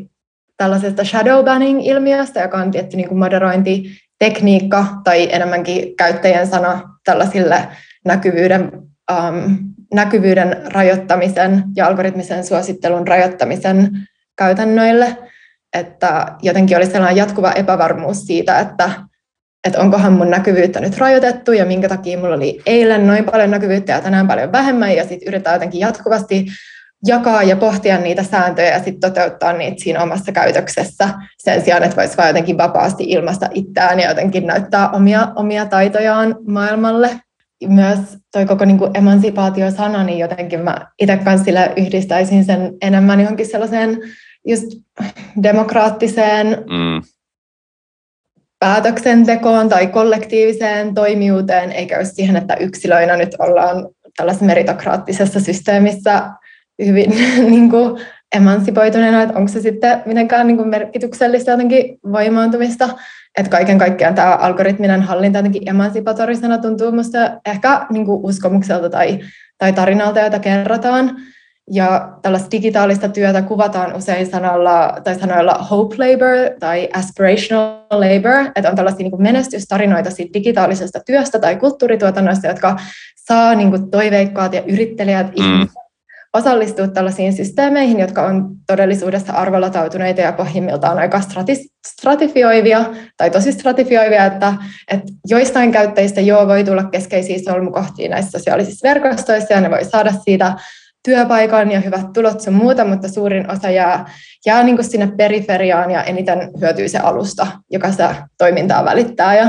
[0.58, 7.68] tällaisesta shadow banning-ilmiöstä, joka on tietty niin kuin moderointi tekniikka tai enemmänkin käyttäjän sana tällaisille
[8.06, 8.72] näkyvyyden,
[9.12, 9.58] um,
[9.94, 13.90] näkyvyyden rajoittamisen ja algoritmisen suosittelun rajoittamisen
[14.38, 15.18] käytännöille,
[15.74, 18.90] että jotenkin oli sellainen jatkuva epävarmuus siitä, että,
[19.68, 23.92] että onkohan mun näkyvyyttä nyt rajoitettu ja minkä takia mulla oli eilen noin paljon näkyvyyttä
[23.92, 24.96] ja tänään paljon vähemmän.
[24.96, 26.46] Ja sitten yritetään jotenkin jatkuvasti
[27.06, 31.96] jakaa ja pohtia niitä sääntöjä ja sitten toteuttaa niitä siinä omassa käytöksessä sen sijaan, että
[31.96, 37.10] voisi vain jotenkin vapaasti ilmaista itseään ja jotenkin näyttää omia, omia taitojaan maailmalle.
[37.68, 38.00] Myös
[38.32, 43.98] toi koko niin emansipaatio-sana, niin jotenkin mä itse kanssa yhdistäisin sen enemmän johonkin sellaiseen
[44.48, 44.66] just
[45.44, 47.02] demokraattiseen mm.
[48.60, 53.88] päätöksentekoon tai kollektiiviseen toimijuuteen, eikä just siihen, että yksilöinä nyt ollaan
[54.18, 56.24] tällaisessa meritokraattisessa systeemissä
[56.86, 57.10] hyvin
[57.52, 58.00] niin kuin,
[58.34, 62.90] emansipoituneena, että onko se sitten mitenkään niin kuin merkityksellistä jotenkin voimaantumista.
[63.38, 69.20] Että kaiken kaikkiaan tämä algoritminen hallinta jotenkin emansipatorisena tuntuu minusta ehkä niin kuin uskomukselta tai,
[69.58, 71.16] tai tarinalta, jota kerrotaan.
[71.72, 78.70] Ja tällaista digitaalista työtä kuvataan usein sanalla, tai sanoilla hope labor tai aspirational labor, että
[78.70, 82.80] on tällaisia niin menestystarinoita siitä digitaalisesta työstä tai kulttuurituotannosta, jotka
[83.28, 85.34] saa niin kuin toiveikkaat ja yrittelijät mm.
[85.36, 85.83] ihmiset
[86.34, 91.22] osallistua tällaisiin systeemeihin, jotka on todellisuudessa arvolatautuneita ja pohjimmiltaan aika
[91.88, 92.86] stratifioivia
[93.18, 94.54] tai tosi stratifioivia, että,
[94.92, 100.12] että joistain käyttäjistä joo voi tulla keskeisiä solmukohtia näissä sosiaalisissa verkostoissa ja ne voi saada
[100.12, 100.56] siitä
[101.06, 104.12] työpaikan ja hyvät tulot sun muuta, mutta suurin osa jää,
[104.46, 109.48] jää niin kuin sinne periferiaan ja eniten hyötyy se alusta, joka sitä toimintaa välittää ja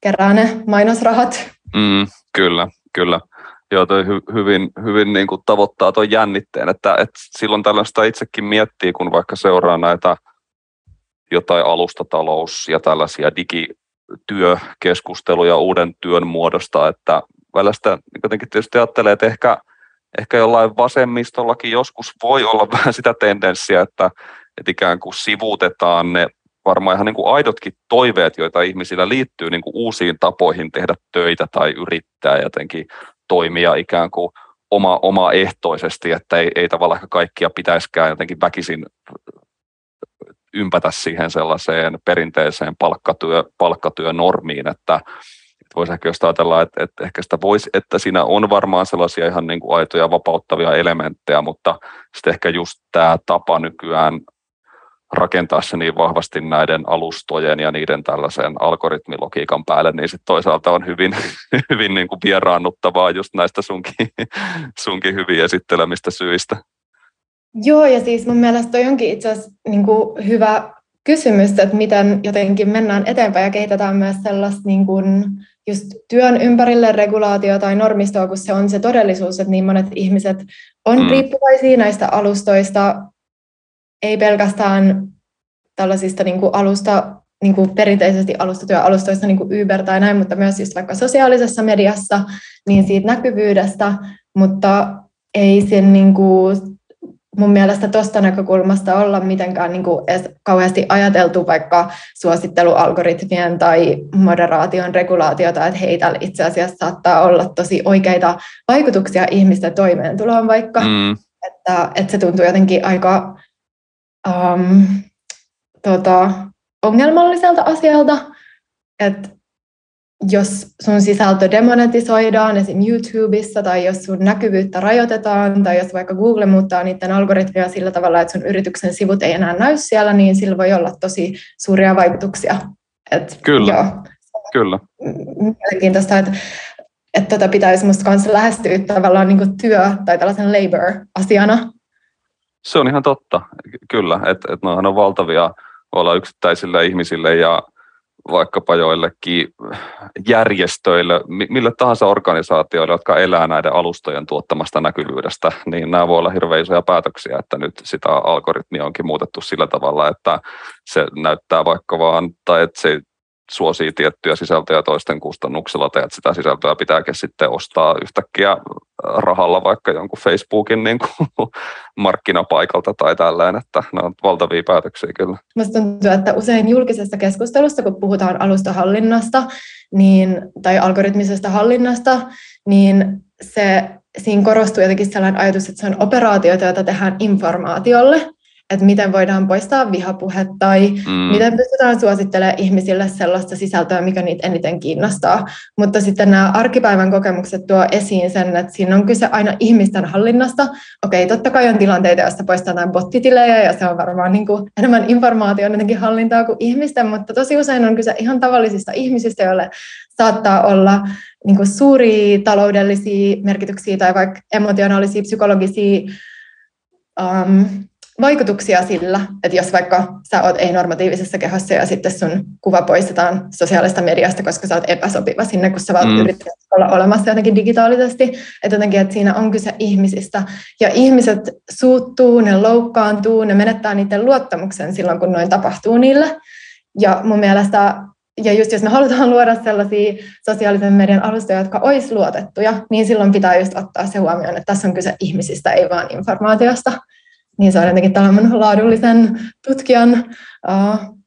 [0.00, 1.50] kerää ne mainosrahat.
[1.76, 3.20] Mm, kyllä, kyllä.
[3.72, 8.44] Joo, toi hy, hyvin, hyvin niin kuin tavoittaa tuon jännitteen, että, että silloin tällaista itsekin
[8.44, 10.16] miettii, kun vaikka seuraa näitä
[11.30, 17.22] jotain alustatalous- ja tällaisia digityökeskusteluja uuden työn muodosta, että
[17.54, 19.58] välillä sitä jotenkin tietysti ajattelee, että ehkä,
[20.18, 24.10] ehkä jollain vasemmistollakin joskus voi olla vähän sitä tendenssiä, että,
[24.58, 26.26] että ikään kuin sivuutetaan ne
[26.64, 31.46] varmaan ihan niin kuin aidotkin toiveet, joita ihmisillä liittyy niin kuin uusiin tapoihin tehdä töitä
[31.52, 32.86] tai yrittää jotenkin
[33.28, 34.30] toimia ikään kuin
[34.70, 38.86] oma, omaehtoisesti, että ei, ei tavallaan kaikkia pitäisikään jotenkin väkisin
[40.54, 47.22] ympätä siihen sellaiseen perinteiseen palkkatyö, palkkatyönormiin, että, että voisi ehkä just ajatella, että, että ehkä
[47.22, 51.78] sitä voisi, että siinä on varmaan sellaisia ihan niin kuin aitoja vapauttavia elementtejä, mutta
[52.16, 54.20] sitten ehkä just tämä tapa nykyään
[55.12, 60.86] rakentaa se niin vahvasti näiden alustojen ja niiden tällaisen algoritmilogiikan päälle, niin sitten toisaalta on
[60.86, 61.16] hyvin,
[61.70, 63.94] hyvin niin kuin vieraannuttavaa just näistä sunkin,
[64.84, 66.56] sunkin hyvin esittelemistä syistä.
[67.54, 70.72] Joo, ja siis mun mielestä toi onkin itse asiassa niin kuin hyvä
[71.04, 75.24] kysymys, että miten jotenkin mennään eteenpäin ja kehitetään myös sellaista niin kuin
[75.66, 80.36] just työn ympärille regulaatio tai normistoa, kun se on se todellisuus, että niin monet ihmiset
[80.84, 81.10] on mm.
[81.10, 83.02] riippuvaisia näistä alustoista
[84.02, 85.08] ei pelkästään
[85.76, 90.60] tällaisista niin kuin alusta, niin kuin perinteisesti alustatyöalustoista, niin kuin Uber tai näin, mutta myös
[90.60, 92.20] just vaikka sosiaalisessa mediassa,
[92.68, 93.94] niin siitä näkyvyydestä,
[94.36, 94.94] mutta
[95.34, 96.56] ei sen niin kuin,
[97.36, 101.90] mun mielestä tuosta näkökulmasta olla mitenkään niin kuin edes kauheasti ajateltu vaikka
[102.20, 108.38] suosittelualgoritmien tai moderaation regulaatiota, että heitä itse asiassa saattaa olla tosi oikeita
[108.68, 111.16] vaikutuksia ihmisten toimeentuloon vaikka, mm.
[111.46, 113.38] että, että se tuntuu jotenkin aika
[114.28, 114.86] um,
[115.82, 116.30] tota,
[116.82, 118.18] ongelmalliselta asialta,
[119.00, 119.28] että
[120.30, 122.78] jos sun sisältö demonetisoidaan esim.
[122.88, 128.20] YouTubessa tai jos sun näkyvyyttä rajoitetaan tai jos vaikka Google muuttaa niiden algoritmia sillä tavalla,
[128.20, 132.58] että sun yrityksen sivut ei enää näy siellä, niin sillä voi olla tosi suuria vaikutuksia.
[133.10, 133.84] Et, Kyllä, joo,
[134.52, 134.78] kyllä.
[135.40, 136.32] Mielenkiintoista, että,
[137.14, 141.72] että tätä pitäisi musta kanssa lähestyä tavallaan niin työ- tai tällaisen labor-asiana,
[142.64, 143.40] se on ihan totta,
[143.90, 145.50] kyllä, että et noihan on valtavia
[145.92, 147.62] olla yksittäisille ihmisille ja
[148.30, 149.48] vaikkapa joillekin
[150.28, 156.62] järjestöille, mille tahansa organisaatioille, jotka elää näiden alustojen tuottamasta näkyvyydestä, niin nämä voi olla hirveän
[156.62, 160.40] isoja päätöksiä, että nyt sitä algoritmia onkin muutettu sillä tavalla, että
[160.90, 163.00] se näyttää vaikka vaan, tai että se
[163.50, 168.56] suosii tiettyjä sisältöjä toisten kustannuksella, tai että sitä sisältöä pitääkin sitten ostaa yhtäkkiä
[169.02, 171.28] rahalla vaikka jonkun Facebookin niin kuin
[171.96, 175.36] markkinapaikalta tai tällainen, että ne on valtavia päätöksiä kyllä.
[175.56, 179.42] Minusta tuntuu, että usein julkisessa keskustelussa, kun puhutaan alustahallinnasta
[179.94, 182.20] niin, tai algoritmisesta hallinnasta,
[182.66, 188.30] niin se, siinä korostuu jotenkin sellainen ajatus, että se on operaatioita, joita tehdään informaatiolle,
[188.70, 191.12] että miten voidaan poistaa vihapuhe tai mm.
[191.12, 195.46] miten pystytään suosittelemaan ihmisille sellaista sisältöä, mikä niitä eniten kiinnostaa.
[195.78, 200.66] Mutta sitten nämä arkipäivän kokemukset tuo esiin sen, että siinä on kyse aina ihmisten hallinnasta.
[201.06, 205.04] Okei, totta kai on tilanteita, joissa poistetaan bottitilejä ja se on varmaan niin kuin enemmän
[205.08, 209.70] informaation jotenkin hallintaa kuin ihmisten, mutta tosi usein on kyse ihan tavallisista ihmisistä, joille
[210.16, 211.08] saattaa olla
[211.44, 216.00] niin kuin suuria taloudellisia merkityksiä tai vaikka emotionaalisia, psykologisia
[217.20, 217.64] um,
[218.20, 224.02] vaikutuksia sillä, että jos vaikka sä oot ei-normatiivisessa kehossa ja sitten sun kuva poistetaan sosiaalista
[224.02, 226.20] mediasta, koska sä oot epäsopiva sinne, kun sä vaan mm.
[226.20, 228.24] yrität olla olemassa jotenkin digitaalisesti,
[228.62, 230.42] että jotenkin, että siinä on kyse ihmisistä.
[230.80, 231.40] Ja ihmiset
[231.70, 236.36] suuttuu, ne loukkaantuu, ne menettää niiden luottamuksen silloin, kun noin tapahtuu niille.
[237.00, 237.94] Ja mun mielestä
[238.44, 240.12] ja just jos me halutaan luoda sellaisia
[240.50, 244.88] sosiaalisen median alustoja, jotka olisi luotettuja, niin silloin pitää just ottaa se huomioon, että tässä
[244.88, 246.92] on kyse ihmisistä, ei vaan informaatiosta.
[247.58, 250.24] Niin se on jotenkin tällainen laadullisen tutkijan
[250.68, 251.18] uh,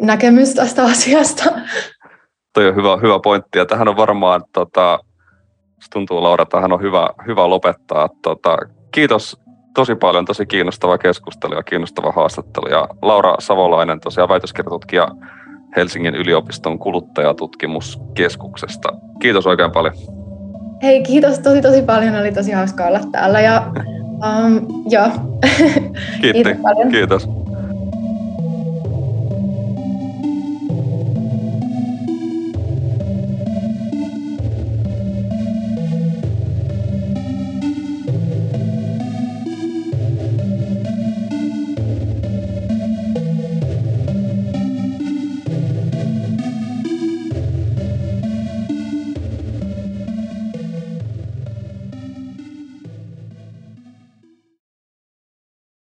[0.00, 1.44] näkemys tästä asiasta.
[2.54, 4.98] Toi on hyvä, hyvä pointti, ja tähän on varmaan, tota,
[5.92, 8.08] tuntuu Laura, tähän on hyvä, hyvä lopettaa.
[8.22, 8.56] Tota,
[8.90, 9.40] kiitos
[9.74, 12.68] tosi paljon, tosi kiinnostava keskustelu ja kiinnostava haastattelu.
[12.68, 15.08] Ja Laura Savolainen, tosiaan väitöskirjatutkija
[15.76, 18.88] Helsingin yliopiston kuluttajatutkimuskeskuksesta.
[19.20, 19.94] Kiitos oikein paljon.
[20.82, 22.16] Hei, kiitos tosi tosi paljon.
[22.16, 23.40] Oli tosi hauska olla täällä.
[23.40, 23.72] Ja,
[24.22, 25.10] um, joo.
[26.20, 26.42] Kiitti.
[26.42, 26.88] kiitos paljon.
[26.90, 27.28] Kiitos.